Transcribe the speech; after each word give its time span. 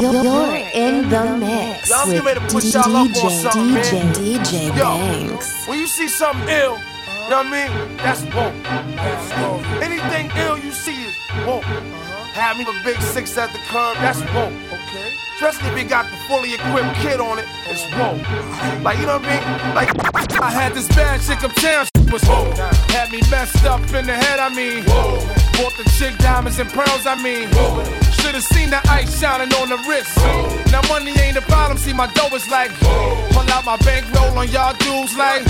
You're 0.00 0.56
in 0.72 1.10
the 1.10 1.36
mix 1.36 1.90
Y'all 1.90 2.06
with 2.06 2.16
get 2.16 2.24
ready 2.24 2.40
to 2.40 2.46
push 2.46 2.72
y'all 2.72 2.96
up 2.96 3.08
on 3.08 3.12
DJ, 3.12 3.42
something, 3.42 3.62
DJ, 3.76 3.92
man. 3.92 4.14
DJ 4.14 4.66
Yo, 4.68 4.84
Banks. 4.84 5.68
when 5.68 5.78
you 5.80 5.86
see 5.86 6.08
something 6.08 6.48
ill, 6.48 6.78
you 6.78 7.28
know 7.28 7.42
what 7.42 7.46
I 7.46 7.68
mean? 7.68 7.96
That's 7.98 8.22
woke. 8.32 9.82
Anything 9.82 10.30
ill 10.36 10.58
you 10.58 10.72
see 10.72 10.96
is 10.96 11.14
woke. 11.46 11.64
Have 12.32 12.56
me 12.56 12.64
a 12.64 12.84
big 12.84 13.02
six 13.02 13.36
at 13.36 13.52
the 13.52 13.58
curb, 13.68 13.96
that's 13.98 14.20
woke. 14.32 14.56
Okay. 14.72 15.12
Especially 15.34 15.68
if 15.68 15.82
you 15.82 15.88
got 15.88 16.08
the 16.10 16.16
fully 16.24 16.54
equipped 16.54 16.96
kid 16.96 17.20
on 17.20 17.38
it, 17.38 17.44
it's 17.68 17.84
woke. 17.92 18.22
Like, 18.82 18.98
you 18.98 19.04
know 19.04 19.18
what 19.18 19.28
I 19.28 19.36
mean? 19.36 19.74
Like, 19.74 20.40
I 20.40 20.50
had 20.50 20.72
this 20.72 20.88
bad 20.88 21.20
chick 21.20 21.44
uptown, 21.44 21.84
she 21.84 22.10
was 22.10 22.24
woke. 22.24 22.56
Had 22.88 23.12
me 23.12 23.20
messed 23.30 23.62
up 23.66 23.80
in 23.92 24.06
the 24.06 24.14
head, 24.14 24.40
I 24.40 24.48
mean. 24.54 24.84
Bought 25.60 25.76
the 25.76 25.84
chick 25.98 26.16
diamonds 26.16 26.58
and 26.58 26.70
pearls, 26.70 27.04
I 27.04 27.20
mean. 27.22 27.50
Should've 28.32 28.48
seen 28.48 28.70
the 28.70 28.80
ice 28.88 29.20
shining 29.20 29.52
on 29.60 29.68
the 29.68 29.76
wrist. 29.84 30.16
Now 30.72 30.80
money 30.88 31.12
ain't 31.20 31.36
a 31.36 31.42
problem, 31.42 31.76
see 31.76 31.92
my 31.92 32.06
dough 32.14 32.34
is 32.34 32.48
like. 32.48 32.72
Pull 32.80 33.44
out 33.52 33.66
my 33.66 33.76
bankroll 33.84 34.32
on 34.38 34.48
y'all 34.48 34.72
dudes 34.72 35.14
like. 35.18 35.44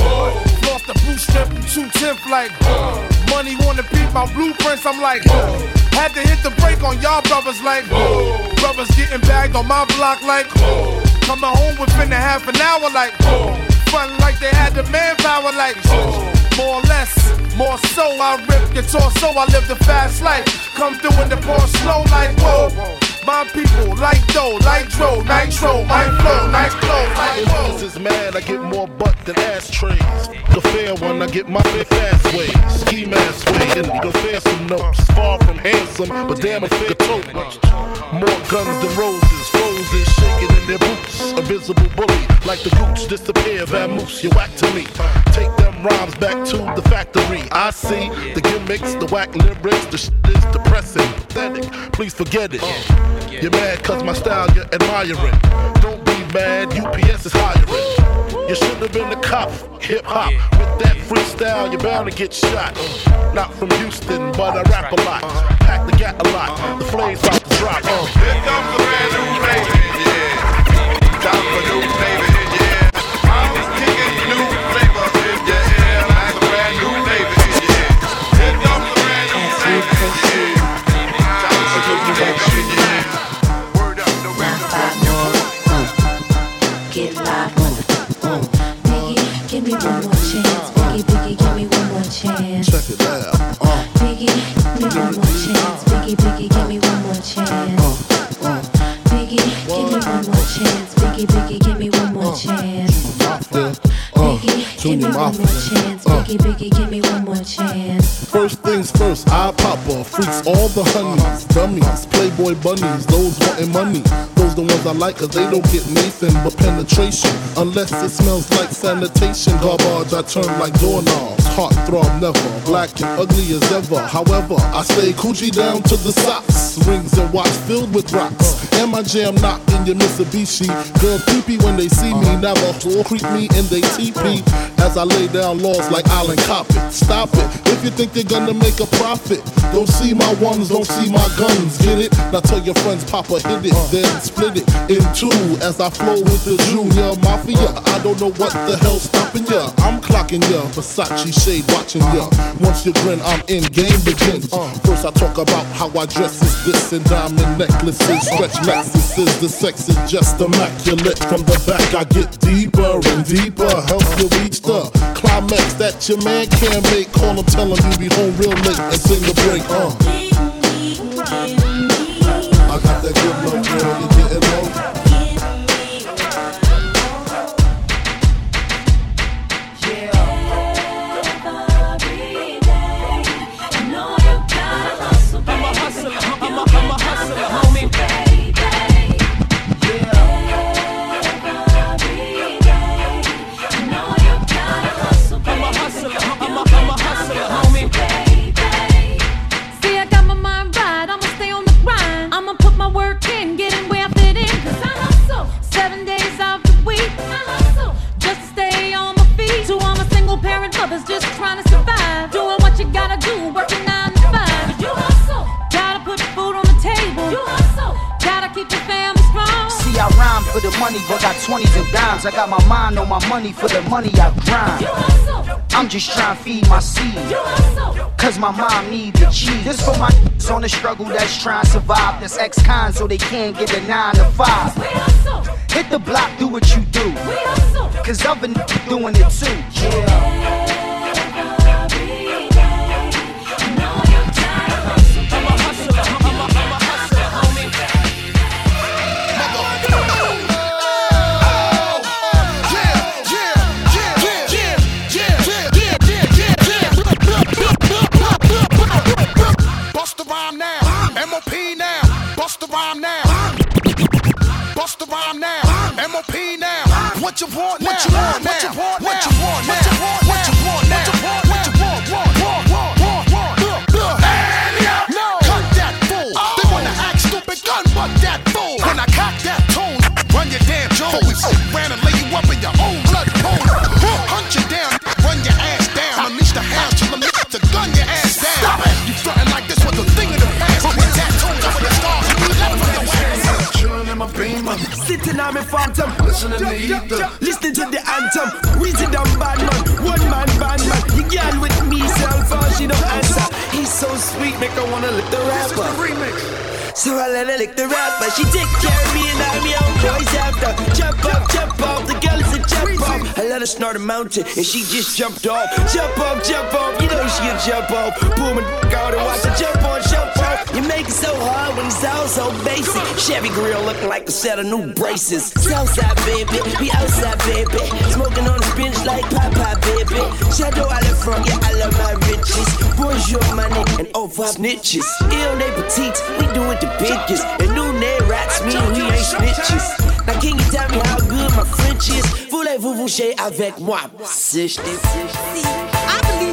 Lost 0.67 0.89
the 0.89 0.95
blue 1.07 1.17
strip 1.17 1.47
two 1.71 1.87
tenth 1.95 2.27
like. 2.27 2.51
Money 3.31 3.55
wanna 3.63 3.85
beat 3.95 4.11
my 4.13 4.27
blueprints, 4.35 4.85
I'm 4.85 5.01
like. 5.01 5.23
Had 5.95 6.11
to 6.15 6.27
hit 6.27 6.43
the 6.43 6.51
brake 6.59 6.83
on 6.83 7.01
y'all 7.01 7.23
brothers 7.23 7.63
like. 7.63 7.87
Brothers 8.59 8.91
getting 8.99 9.21
bagged 9.31 9.55
on 9.55 9.69
my 9.69 9.85
block 9.95 10.21
like. 10.25 10.49
Coming 11.23 11.55
home 11.55 11.79
within 11.79 12.11
a 12.11 12.19
half 12.19 12.49
an 12.49 12.57
hour 12.57 12.91
like. 12.91 13.15
Fun 13.95 14.11
like 14.19 14.41
they 14.41 14.51
had 14.51 14.75
the 14.75 14.83
manpower 14.91 15.53
like. 15.55 16.42
More 16.63 16.77
or 16.77 16.83
less, 16.83 17.57
more 17.57 17.77
so, 17.89 18.05
I 18.21 18.37
rip 18.49 18.73
your 18.73 18.85
torso, 18.85 19.27
I 19.31 19.47
live 19.47 19.67
the 19.67 19.75
fast 19.85 20.23
life. 20.23 20.47
Come 20.75 20.95
through 20.95 21.21
in 21.21 21.29
the 21.29 21.37
pour 21.39 21.59
slow 21.59 22.03
like 22.13 22.39
whoa. 22.39 23.12
My 23.25 23.45
people, 23.53 23.95
like 23.97 24.27
dough, 24.29 24.59
like 24.65 24.89
dro, 24.89 25.23
nitro, 25.23 25.85
my 25.85 26.05
flow, 26.21 26.51
nice 26.51 26.75
flow, 26.75 27.07
whoa. 27.15 27.73
This 27.73 27.95
is 27.95 27.99
mad, 28.01 28.35
I 28.35 28.41
get 28.41 28.61
more 28.61 28.89
butt 28.89 29.17
than 29.25 29.39
ashtrays. 29.39 29.99
The 30.53 30.61
fair 30.61 30.95
one, 30.97 31.23
I 31.23 31.29
get 31.29 31.49
my 31.49 31.63
fast 31.63 32.35
way. 32.35 32.49
Ski 32.69 33.07
mask 33.07 33.49
way, 33.49 33.81
and 33.81 33.87
the 34.03 34.11
fair 34.19 34.41
some 34.41 34.67
notes. 34.67 35.05
Far 35.13 35.39
from 35.45 35.59
handsome, 35.59 36.09
but 36.27 36.41
damn, 36.41 36.65
a 36.65 36.69
fair 36.69 36.95
tote. 36.95 37.33
More 38.13 38.41
guns 38.51 38.77
than 38.83 38.97
roses, 38.99 39.55
roses 39.55 40.09
shaking 40.15 40.57
in 40.57 40.67
their 40.67 40.79
boots. 40.79 41.33
A 41.33 41.43
visible 41.43 41.89
bully, 41.95 42.27
like 42.45 42.61
the 42.65 42.71
gooch, 42.71 43.09
disappear, 43.09 43.65
vamoose, 43.67 44.25
you 44.25 44.31
whack 44.31 44.53
to 44.57 44.67
me. 44.75 44.85
Take 45.33 45.55
them 45.59 45.87
rhymes 45.87 46.15
back 46.17 46.45
to 46.47 46.57
the 46.75 46.83
factory. 46.91 47.43
I 47.53 47.71
see 47.71 48.09
the 48.35 48.41
gimmicks, 48.41 48.95
the 48.95 49.07
whack 49.07 49.33
lyrics, 49.37 49.87
the 49.87 49.99
shit 49.99 50.15
is 50.29 50.45
depressing, 50.53 51.07
pathetic. 51.13 51.71
Please 51.93 52.15
forget 52.15 52.51
it. 52.53 53.12
You're 53.41 53.51
mad 53.51 53.83
cause 53.83 54.05
my 54.05 54.13
style 54.13 54.51
you're 54.55 54.67
admiring. 54.73 55.39
Don't 55.81 56.05
be 56.05 56.13
mad, 56.35 56.77
UPS 56.77 57.27
is 57.27 57.33
hiring. 57.35 57.67
You 58.49 58.55
should 58.55 58.77
have 58.77 58.93
been 58.93 59.11
a 59.11 59.21
cop, 59.23 59.51
hip 59.83 60.05
hop. 60.05 60.31
With 60.53 60.79
that 60.85 60.97
freestyle, 61.09 61.71
you're 61.73 61.81
bound 61.81 62.11
to 62.11 62.17
get 62.17 62.33
shot. 62.35 62.75
Not 63.35 63.55
from 63.55 63.71
Houston, 63.81 64.33
but 64.33 64.57
I 64.57 64.63
rap 64.71 64.93
a 64.93 64.97
lot. 65.03 65.23
Pack 65.61 65.87
the 65.91 65.97
gat 65.97 66.15
a 66.25 66.31
lot. 66.31 66.79
The 66.79 66.85
flames 66.85 67.21
about 67.23 67.43
to 67.43 67.57
drop. 67.57 67.83
Here 67.83 68.43
comes 68.45 68.69
the 68.71 68.79
brand 68.85 69.13
new 69.17 69.27
flavor, 69.41 69.81
yeah. 70.05 71.25
Time 71.25 71.45
for 71.49 71.63
new 71.73 71.81
flavor, 71.97 72.12
Junior 105.13 105.25
one 105.25 105.37
more 105.37 105.47
chance. 105.47 106.07
Uh. 106.07 106.25
Biggie, 106.25 106.39
Biggie, 106.39 106.77
give 106.77 106.91
me 106.91 107.01
one 107.03 107.25
more 107.25 107.37
chance. 107.37 108.31
First 108.31 108.61
things 108.61 108.91
first, 108.93 109.29
I 109.29 109.53
pop 109.53 109.79
off, 109.89 110.09
freaks 110.09 110.47
all 110.47 110.69
the 110.69 110.85
honeys, 110.85 111.45
dummies, 111.47 112.07
playboy 112.07 112.55
bunnies, 112.63 113.07
those 113.07 113.39
wanting 113.41 113.73
money. 113.73 114.32
I 114.85 114.93
like, 114.93 115.17
cause 115.17 115.29
they 115.29 115.49
don't 115.49 115.63
get 115.71 115.87
Nathan 115.91 116.35
but 116.43 116.57
penetration. 116.57 117.31
Unless 117.57 117.93
it 118.03 118.11
smells 118.11 118.51
like 118.59 118.71
sanitation. 118.71 119.53
Garbage, 119.61 120.13
I 120.13 120.23
turn 120.23 120.59
like 120.59 120.75
doorknobs. 120.81 121.47
Heart 121.55 121.75
throb 121.87 122.11
never, 122.21 122.65
black 122.65 122.91
and 123.01 123.21
ugly 123.21 123.55
as 123.55 123.63
ever. 123.71 124.01
However, 124.01 124.57
I 124.59 124.83
stay 124.83 125.13
Coogi 125.13 125.53
down 125.55 125.83
to 125.85 125.97
the 125.97 126.11
socks. 126.11 126.85
Rings 126.89 127.17
and 127.17 127.33
watch 127.33 127.55
filled 127.69 127.95
with 127.95 128.13
rocks. 128.13 128.73
And 128.75 128.91
my 128.91 129.03
jam 129.03 129.37
knocked 129.37 129.71
in 129.73 129.87
your 129.87 129.95
Mitsubishi. 129.95 130.67
Girls 131.01 131.23
creepy 131.27 131.59
when 131.63 131.77
they 131.77 131.89
see 131.89 132.13
me, 132.13 132.37
never 132.41 132.73
creep 133.05 133.23
me 133.31 133.47
in 133.55 133.65
they 133.71 133.83
TP. 133.95 134.43
As 134.81 134.97
I 134.97 135.05
lay 135.05 135.29
down 135.29 135.63
laws 135.63 135.91
like 135.93 136.09
Island 136.09 136.41
Coppet. 136.41 136.91
Stop 136.91 137.29
it. 137.35 137.69
If 137.69 137.85
you 137.85 137.91
think 137.91 138.17
you're 138.17 138.25
gonna 138.25 138.55
make 138.55 138.81
a 138.81 138.87
profit, 138.99 139.45
don't 139.71 139.89
see 139.89 140.13
my 140.13 140.33
ones, 140.35 140.71
don't 140.71 140.87
see 140.87 141.13
my 141.13 141.29
guns. 141.39 141.79
Get 141.79 141.99
it? 142.01 142.13
Now 142.33 142.41
tell 142.41 142.61
your 142.61 142.75
friends, 142.77 143.05
Papa 143.09 143.39
hit 143.39 143.67
it, 143.67 143.93
then 143.93 144.21
split 144.21 144.57
it 144.57 144.72
in 144.89 145.03
two 145.15 145.33
as 145.63 145.81
I 145.81 145.91
flow 145.91 146.21
with 146.21 146.45
the 146.45 146.57
Junior 146.71 147.15
Mafia. 147.23 147.71
I 147.93 147.99
don't 148.03 148.21
know 148.21 148.33
what 148.37 148.53
the 148.67 148.77
hell's 148.81 149.03
stopping 149.03 149.47
ya. 149.47 149.73
I'm 149.79 150.01
clocking 150.01 150.43
ya, 150.51 150.63
Versace 150.75 151.33
shade 151.33 151.65
watching 151.73 152.03
ya. 152.15 152.29
Once 152.61 152.85
you 152.87 152.93
grin, 153.05 153.21
I'm 153.23 153.41
in, 153.49 153.65
game 153.73 154.01
begins. 154.05 154.49
First 154.85 155.05
I 155.05 155.11
talk 155.13 155.39
about 155.39 155.67
how 155.77 155.89
I 155.99 156.07
dress 156.07 156.43
is 156.43 156.65
this 156.65 156.93
and 156.93 157.05
diamond 157.05 157.59
necklaces, 157.59 158.27
stretch 158.27 158.57
Lexuses. 158.67 159.41
The 159.41 159.49
sex 159.49 159.89
is 159.89 159.99
just 160.11 160.41
immaculate. 160.41 161.19
From 161.19 161.43
the 161.43 161.59
back 161.67 161.95
I 161.95 162.05
get 162.05 162.39
deeper 162.41 163.01
and 163.13 163.25
deeper, 163.25 163.71
help 163.89 164.07
you 164.19 164.29
reach 164.43 164.61
the 164.63 164.91
climax 165.15 165.75
that 165.75 166.09
your 166.09 166.23
man 166.23 166.47
can't 166.47 166.83
make. 166.91 167.13
Call 167.13 167.35
him, 167.35 167.45
tell 167.47 167.69
him 167.75 167.93
you 167.93 167.99
be 168.09 168.15
home 168.15 168.37
real 168.37 168.51
late 168.51 168.79
and 168.79 169.01
sing 169.01 169.23
a 169.25 169.35
break. 169.47 169.63
Uh. 169.71 170.13
I 172.73 172.79
got 172.81 173.03
that 173.03 173.15
good 173.15 173.37
love, 173.45 173.63
girl, 173.69 174.12
for 220.53 220.61
the 220.61 220.71
money, 220.79 220.99
but 221.09 221.21
got 221.23 221.35
20s 221.37 221.81
and 221.81 221.93
dimes. 221.93 222.27
I 222.27 222.31
got 222.31 222.49
my 222.49 222.63
mind 222.67 222.99
on 222.99 223.09
my 223.09 223.27
money 223.29 223.53
for 223.53 223.69
the 223.69 223.81
money 223.89 224.11
I 224.15 224.31
grind. 224.45 225.63
I'm 225.73 225.89
just 225.89 226.13
trying 226.13 226.37
to 226.37 226.43
feed 226.43 226.69
my 226.69 226.79
seed. 226.79 227.15
Cause 228.19 228.39
my 228.39 228.51
mom 228.51 228.91
need 228.91 229.15
the 229.15 229.27
cheese. 229.27 229.65
This 229.65 229.83
for 229.85 229.97
my 229.99 230.11
on 230.51 230.63
the 230.63 230.69
struggle 230.69 231.07
that's 231.07 231.43
trying 231.43 231.65
to 231.65 231.71
survive. 231.71 232.21
That's 232.21 232.37
ex-con 232.37 232.93
so 232.93 233.07
they 233.07 233.17
can't 233.17 233.57
get 233.57 233.73
a 233.73 233.81
9 233.87 234.15
to 234.17 234.25
5. 234.25 235.71
Hit 235.71 235.89
the 235.91 235.99
block, 235.99 236.31
do 236.39 236.49
what 236.49 236.77
you 236.77 236.83
do. 236.83 237.13
Cause 238.05 238.25
I've 238.27 238.41
been 238.41 238.55
doing 238.89 239.15
it 239.17 239.31
too. 239.31 239.81
Yeah. 239.81 240.72
What 267.33 267.41
you 267.41 267.47
want 267.57 267.81
now? 267.81 267.89
What 267.89 268.05
you 268.05 268.13
want 268.13 268.45
now? 268.45 268.53
What 268.53 269.25
you 269.25 269.33
want 269.41 269.65
now? 269.65 269.73
What 269.73 269.89
you 269.89 269.89
want 269.89 270.13
now? 270.13 270.29
What 270.29 270.45
you 270.45 270.57
want 270.69 270.85
now? 270.85 271.01
What 271.01 271.09
you 271.09 271.09
want 271.09 271.09
now? 271.09 271.09
What 271.09 271.25
you 271.25 271.33
want? 271.33 271.49
What 271.49 271.65
you 271.65 271.73
want? 271.73 272.05
What 272.05 272.29
you 272.29 272.45
want? 272.45 272.69
Want? 272.69 273.01
Want? 273.01 273.25
Want? 273.33 273.57
Look, 273.57 273.89
look. 273.89 274.21
No. 275.17 275.41
Cut 275.41 275.65
that 275.81 275.97
fool. 276.13 276.29
They 276.29 276.67
wanna 276.69 276.93
act 276.93 277.25
stupid, 277.25 277.57
gun 277.65 277.85
butt 277.97 278.13
that 278.21 278.45
fool. 278.53 278.77
When 278.85 279.01
I 279.01 279.09
cock 279.17 279.33
that 279.49 279.65
tone, 279.73 279.97
run 280.37 280.53
your 280.53 280.61
damn 280.69 280.93
Jones. 280.93 281.41
Ran 281.73 281.89
and 281.89 282.05
lay 282.05 282.21
you 282.21 282.29
up 282.37 282.45
in 282.53 282.61
your 282.61 282.77
own 282.77 283.01
blood 283.09 283.33
pool. 283.41 283.65
Hunt 284.29 284.53
you 284.53 284.61
down, 284.69 284.93
run 285.25 285.41
your 285.41 285.57
ass 285.57 285.89
down. 285.97 286.37
Unleash 286.37 286.53
the 286.53 286.61
hounds 286.61 287.01
till 287.01 287.17
I'm 287.17 287.25
to 287.25 287.61
gun 287.73 287.89
your 287.97 288.09
ass 288.13 288.45
down. 288.45 288.61
Stop 288.61 288.85
it. 288.85 288.93
You 289.09 289.15
frontin' 289.25 289.49
like 289.57 289.65
this 289.73 289.81
was 289.81 289.97
a 289.97 290.05
thing 290.21 290.29
of 290.37 290.41
the 290.45 290.53
past. 290.61 290.85
With 290.85 291.17
tattoos 291.17 291.65
over 291.65 291.81
the 291.81 291.93
stars, 291.97 292.29
and 292.29 292.39
you 292.45 292.49
left 292.61 292.77
for 292.77 292.93
your 292.93 293.09
ass. 293.09 293.73
Chillin' 293.73 294.13
in 294.13 294.19
my 294.21 294.29
beamer, 294.37 294.77
Sitting 295.09 295.41
on 295.41 295.55
me 295.57 295.63
phantom, 295.65 296.13
listening 296.33 296.59
to 296.59 296.73
ether. 296.75 297.31
listening 297.45 297.75
to 297.75 297.85
the 297.93 298.01
anthem. 298.01 298.49
Weezy 298.81 299.07
down 299.13 299.29
bad 299.37 299.61
man, 299.61 299.83
one 300.01 300.25
man 300.33 300.49
band 300.57 300.83
man. 300.89 301.03
You 301.13 301.25
girl 301.29 301.61
with 301.61 301.77
me, 301.93 302.01
cell 302.01 302.41
phone, 302.49 302.73
she 302.81 302.87
don't 302.89 303.07
answer. 303.13 303.45
He's 303.77 303.93
so 303.93 304.09
sweet, 304.17 304.57
make 304.59 304.73
her 304.73 304.87
wanna 304.91 305.13
lick 305.13 305.29
the 305.29 305.41
rapper. 305.45 305.93
So 306.95 307.17
I 307.19 307.29
let 307.29 307.49
her 307.49 307.59
lick 307.59 307.77
the 307.77 307.87
rapper. 307.87 308.31
She 308.33 308.45
take 308.49 308.69
care 308.81 308.97
of 308.97 309.15
me 309.15 309.29
and 309.29 309.43
I'm 309.45 309.65
young 309.77 309.93
boys 310.01 310.33
after. 310.41 310.73
Jump 310.97 311.25
up, 311.25 311.51
jump 311.51 311.83
off. 311.83 312.07
The 312.07 312.17
girl 312.25 312.41
is 312.41 312.53
a 312.57 312.61
jump 312.65 313.01
off. 313.01 313.39
I 313.39 313.49
let 313.49 313.61
her 313.61 313.67
snort 313.67 313.97
a 313.97 313.99
mountain 313.99 314.45
and 314.45 314.65
she 314.65 314.81
just 314.89 315.17
jumped 315.17 315.47
off. 315.47 315.69
Jump 315.93 316.19
off, 316.19 316.45
jump 316.45 316.73
off. 316.75 317.01
You 317.01 317.09
know 317.09 317.29
she 317.29 317.45
a 317.49 317.57
jump 317.61 317.91
off. 317.91 318.19
Boom 318.37 318.59
and 318.59 318.67
out 318.95 319.15
and 319.15 319.25
watch 319.25 319.45
her 319.45 319.55
jump 319.57 319.85
on, 319.85 320.03
jump. 320.03 320.32
You 320.75 320.81
make 320.89 321.07
it 321.07 321.13
so 321.13 321.29
hard 321.37 321.77
when 321.77 321.85
it's 321.87 322.03
all 322.03 322.27
so 322.27 322.51
basic. 322.65 323.05
Chevy 323.19 323.51
grill 323.51 323.83
looking 323.85 324.09
like 324.09 324.27
a 324.27 324.33
set 324.33 324.59
of 324.59 324.65
new 324.67 324.95
braces. 324.95 325.53
Southside 325.53 326.17
baby, 326.25 326.63
we 326.81 326.91
outside 326.93 327.37
baby. 327.45 327.77
Smoking 328.09 328.49
on 328.49 328.57
the 328.57 328.73
bench 328.75 328.97
like 329.05 329.23
Papa 329.29 329.77
baby. 329.85 330.25
Shadow 330.49 330.89
I 330.89 331.03
left 331.05 331.23
from, 331.23 331.45
yeah 331.45 331.59
I 331.61 331.75
love 331.77 331.93
my 332.01 332.15
riches. 332.25 332.65
Bonjour 332.97 333.45
money 333.55 333.85
and 334.01 334.09
over 334.17 334.45
snitches. 334.45 335.05
Ill 335.29 335.57
they 335.59 335.71
petites, 335.77 336.23
we 336.41 336.47
do 336.57 336.65
it 336.73 336.81
the 336.81 336.89
biggest. 336.99 337.45
And 337.61 337.75
new 337.75 337.93
name 338.01 338.25
rats 338.27 338.63
mean 338.65 338.81
we 338.97 339.03
ain't 339.13 339.27
snitches. 339.29 339.85
Now 340.27 340.41
can 340.41 340.57
you 340.57 340.65
tell 340.73 340.89
me 340.89 341.01
how 341.05 341.19
good 341.21 341.53
my 341.53 341.65
French 341.65 342.09
is? 342.09 342.25
Voulez-vous 342.51 342.95
coucher 342.95 343.35
avec 343.39 343.79
moi? 343.79 344.01
I 344.01 344.09
believe 346.23 346.52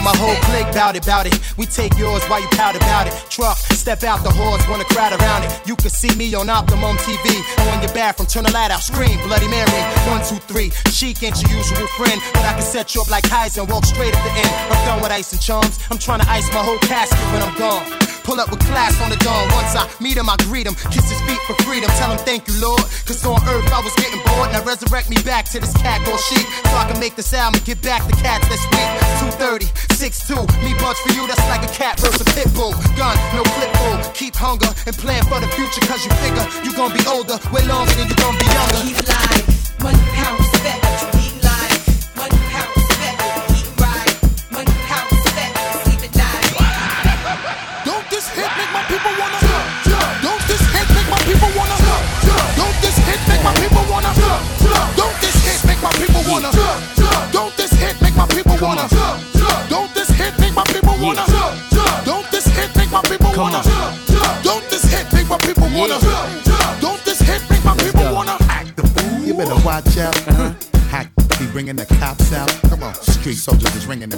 Pound 0.00 0.16
my 0.16 0.24
whole 0.24 0.36
clique 0.48 0.72
bout 0.72 0.96
it, 0.96 1.04
bout 1.04 1.26
it. 1.26 1.38
We 1.56 1.66
take 1.66 1.96
yours 1.98 2.24
while 2.24 2.40
you 2.40 2.48
pout 2.48 2.76
about 2.76 3.06
it. 3.06 3.12
Truck, 3.28 3.56
step 3.56 4.02
out 4.02 4.22
the 4.24 4.30
horse, 4.30 4.66
wanna 4.68 4.84
crowd 4.84 5.12
around 5.12 5.44
it. 5.44 5.60
You 5.66 5.76
can 5.76 5.90
see 5.90 6.14
me 6.16 6.32
on 6.34 6.48
Optimum 6.48 6.96
TV. 6.98 7.36
On 7.72 7.82
your 7.82 7.92
bathroom, 7.92 8.26
turn 8.26 8.44
the 8.44 8.52
light 8.52 8.70
out, 8.70 8.80
scream, 8.80 9.18
Bloody 9.26 9.48
Mary. 9.48 9.82
One, 10.08 10.24
two, 10.24 10.40
three. 10.48 10.70
Chic 10.90 11.22
ain't 11.22 11.40
your 11.42 11.50
usual 11.52 11.86
friend, 11.98 12.20
but 12.32 12.44
I 12.44 12.52
can 12.54 12.62
set 12.62 12.94
you 12.94 13.02
up 13.02 13.10
like 13.10 13.24
Heisen, 13.24 13.68
walk 13.68 13.84
straight 13.84 14.14
at 14.14 14.22
the 14.24 14.30
end. 14.30 14.72
I'm 14.72 14.86
done 14.86 15.02
with 15.02 15.12
ice 15.12 15.32
and 15.32 15.40
chums. 15.40 15.78
I'm 15.90 15.98
trying 15.98 16.20
to 16.20 16.30
ice 16.30 16.48
my 16.48 16.62
whole 16.62 16.78
casket 16.78 17.18
when 17.32 17.42
I'm 17.42 17.56
gone. 17.58 18.09
Pull 18.24 18.40
up 18.40 18.50
with 18.50 18.60
class 18.66 18.94
on 19.02 19.10
the 19.10 19.20
dawn. 19.24 19.48
Once 19.56 19.74
I 19.74 19.88
meet 20.00 20.16
him, 20.16 20.28
I 20.28 20.36
greet 20.48 20.66
him. 20.66 20.74
Kiss 20.92 21.08
his 21.08 21.20
feet 21.26 21.40
for 21.48 21.54
freedom. 21.64 21.90
Tell 21.96 22.10
him 22.12 22.18
thank 22.22 22.46
you, 22.48 22.54
Lord. 22.60 22.82
Cause 23.08 23.24
on 23.24 23.40
earth 23.48 23.68
I 23.72 23.80
was 23.80 23.94
getting 23.96 24.20
bored. 24.24 24.52
Now 24.52 24.64
resurrect 24.64 25.08
me 25.10 25.16
back 25.22 25.48
to 25.52 25.60
this 25.60 25.72
cat 25.78 26.04
called 26.04 26.20
sheep. 26.20 26.46
So 26.68 26.74
I 26.76 26.84
can 26.90 27.00
make 27.00 27.16
this 27.16 27.32
album 27.32 27.58
and 27.58 27.64
get 27.64 27.80
back 27.82 28.06
the 28.06 28.16
cats 28.20 28.46
this 28.48 28.62
week. 28.70 28.88
230, 29.38 29.66
6'2. 29.96 30.46
Me 30.64 30.72
budge 30.78 31.00
for 31.00 31.12
you, 31.16 31.26
that's 31.26 31.42
like 31.48 31.64
a 31.64 31.72
cat 31.72 31.98
versus 32.00 32.20
a 32.20 32.28
pit 32.36 32.48
bull. 32.54 32.72
Gun, 32.96 33.16
no 33.34 33.42
clip 33.56 33.72
bull. 33.80 33.98
Keep 34.12 34.36
hunger 34.36 34.70
and 34.86 34.94
plan 34.96 35.24
for 35.24 35.40
the 35.40 35.48
future. 35.56 35.80
Cause 35.86 36.04
you 36.04 36.12
figure 36.20 36.44
you 36.64 36.70
gonna 36.76 36.94
be 36.94 37.04
older 37.08 37.38
way 37.50 37.64
longer 37.66 37.92
than 37.96 38.08
you 38.08 38.16
gonna 38.16 38.38
be 38.38 38.48
younger. 38.50 38.80
Keep 38.84 39.00
life. 39.08 39.82
One 39.82 39.96
pound 40.14 40.49
make 53.40 53.44
my 53.44 53.60
people 53.60 53.84
wanna? 53.90 54.12
Don't 54.96 55.16
this 55.20 55.36
hit 55.44 55.64
make 55.66 55.82
my 55.82 55.90
people 55.92 56.22
wanna? 56.28 56.50
Don't 57.32 57.56
this 57.56 57.72
hit 57.72 58.00
make 58.02 58.16
my 58.16 58.26
people 58.26 58.56
wanna? 58.60 58.86
Don't 59.68 59.92
this 59.94 60.10
hit 60.10 60.38
make 60.38 60.54
my 60.54 60.64
people 60.64 60.96
wanna? 61.00 61.24
Don't 62.04 62.30
this 62.30 62.46
hit 62.46 62.76
make 62.76 62.90
my 62.90 63.00
people 63.02 63.32
wanna? 63.36 63.62
Don't 64.42 64.68
this 64.68 64.84
hit 64.84 65.12
make 65.12 65.28
my 65.28 65.38
people 65.38 65.68
wanna? 65.74 65.98
Don't 66.80 67.04
this 67.04 67.20
hit 67.20 67.42
make 67.50 67.64
my 67.64 67.74
people 67.76 68.12
wanna? 68.12 68.36
Act 68.48 68.76
the 68.76 68.86
fool. 68.86 69.24
You 69.24 69.34
better 69.34 69.56
watch 69.64 69.96
out. 69.96 70.59
Hack 71.60 71.66
bringing 71.66 71.76
the 71.76 71.94
cops 71.96 72.32
out. 72.32 72.48
Come 72.70 72.82
on, 72.82 72.94
street 72.94 73.34
soldiers 73.34 73.76
is 73.76 73.86
ringing 73.86 74.08
the 74.08 74.16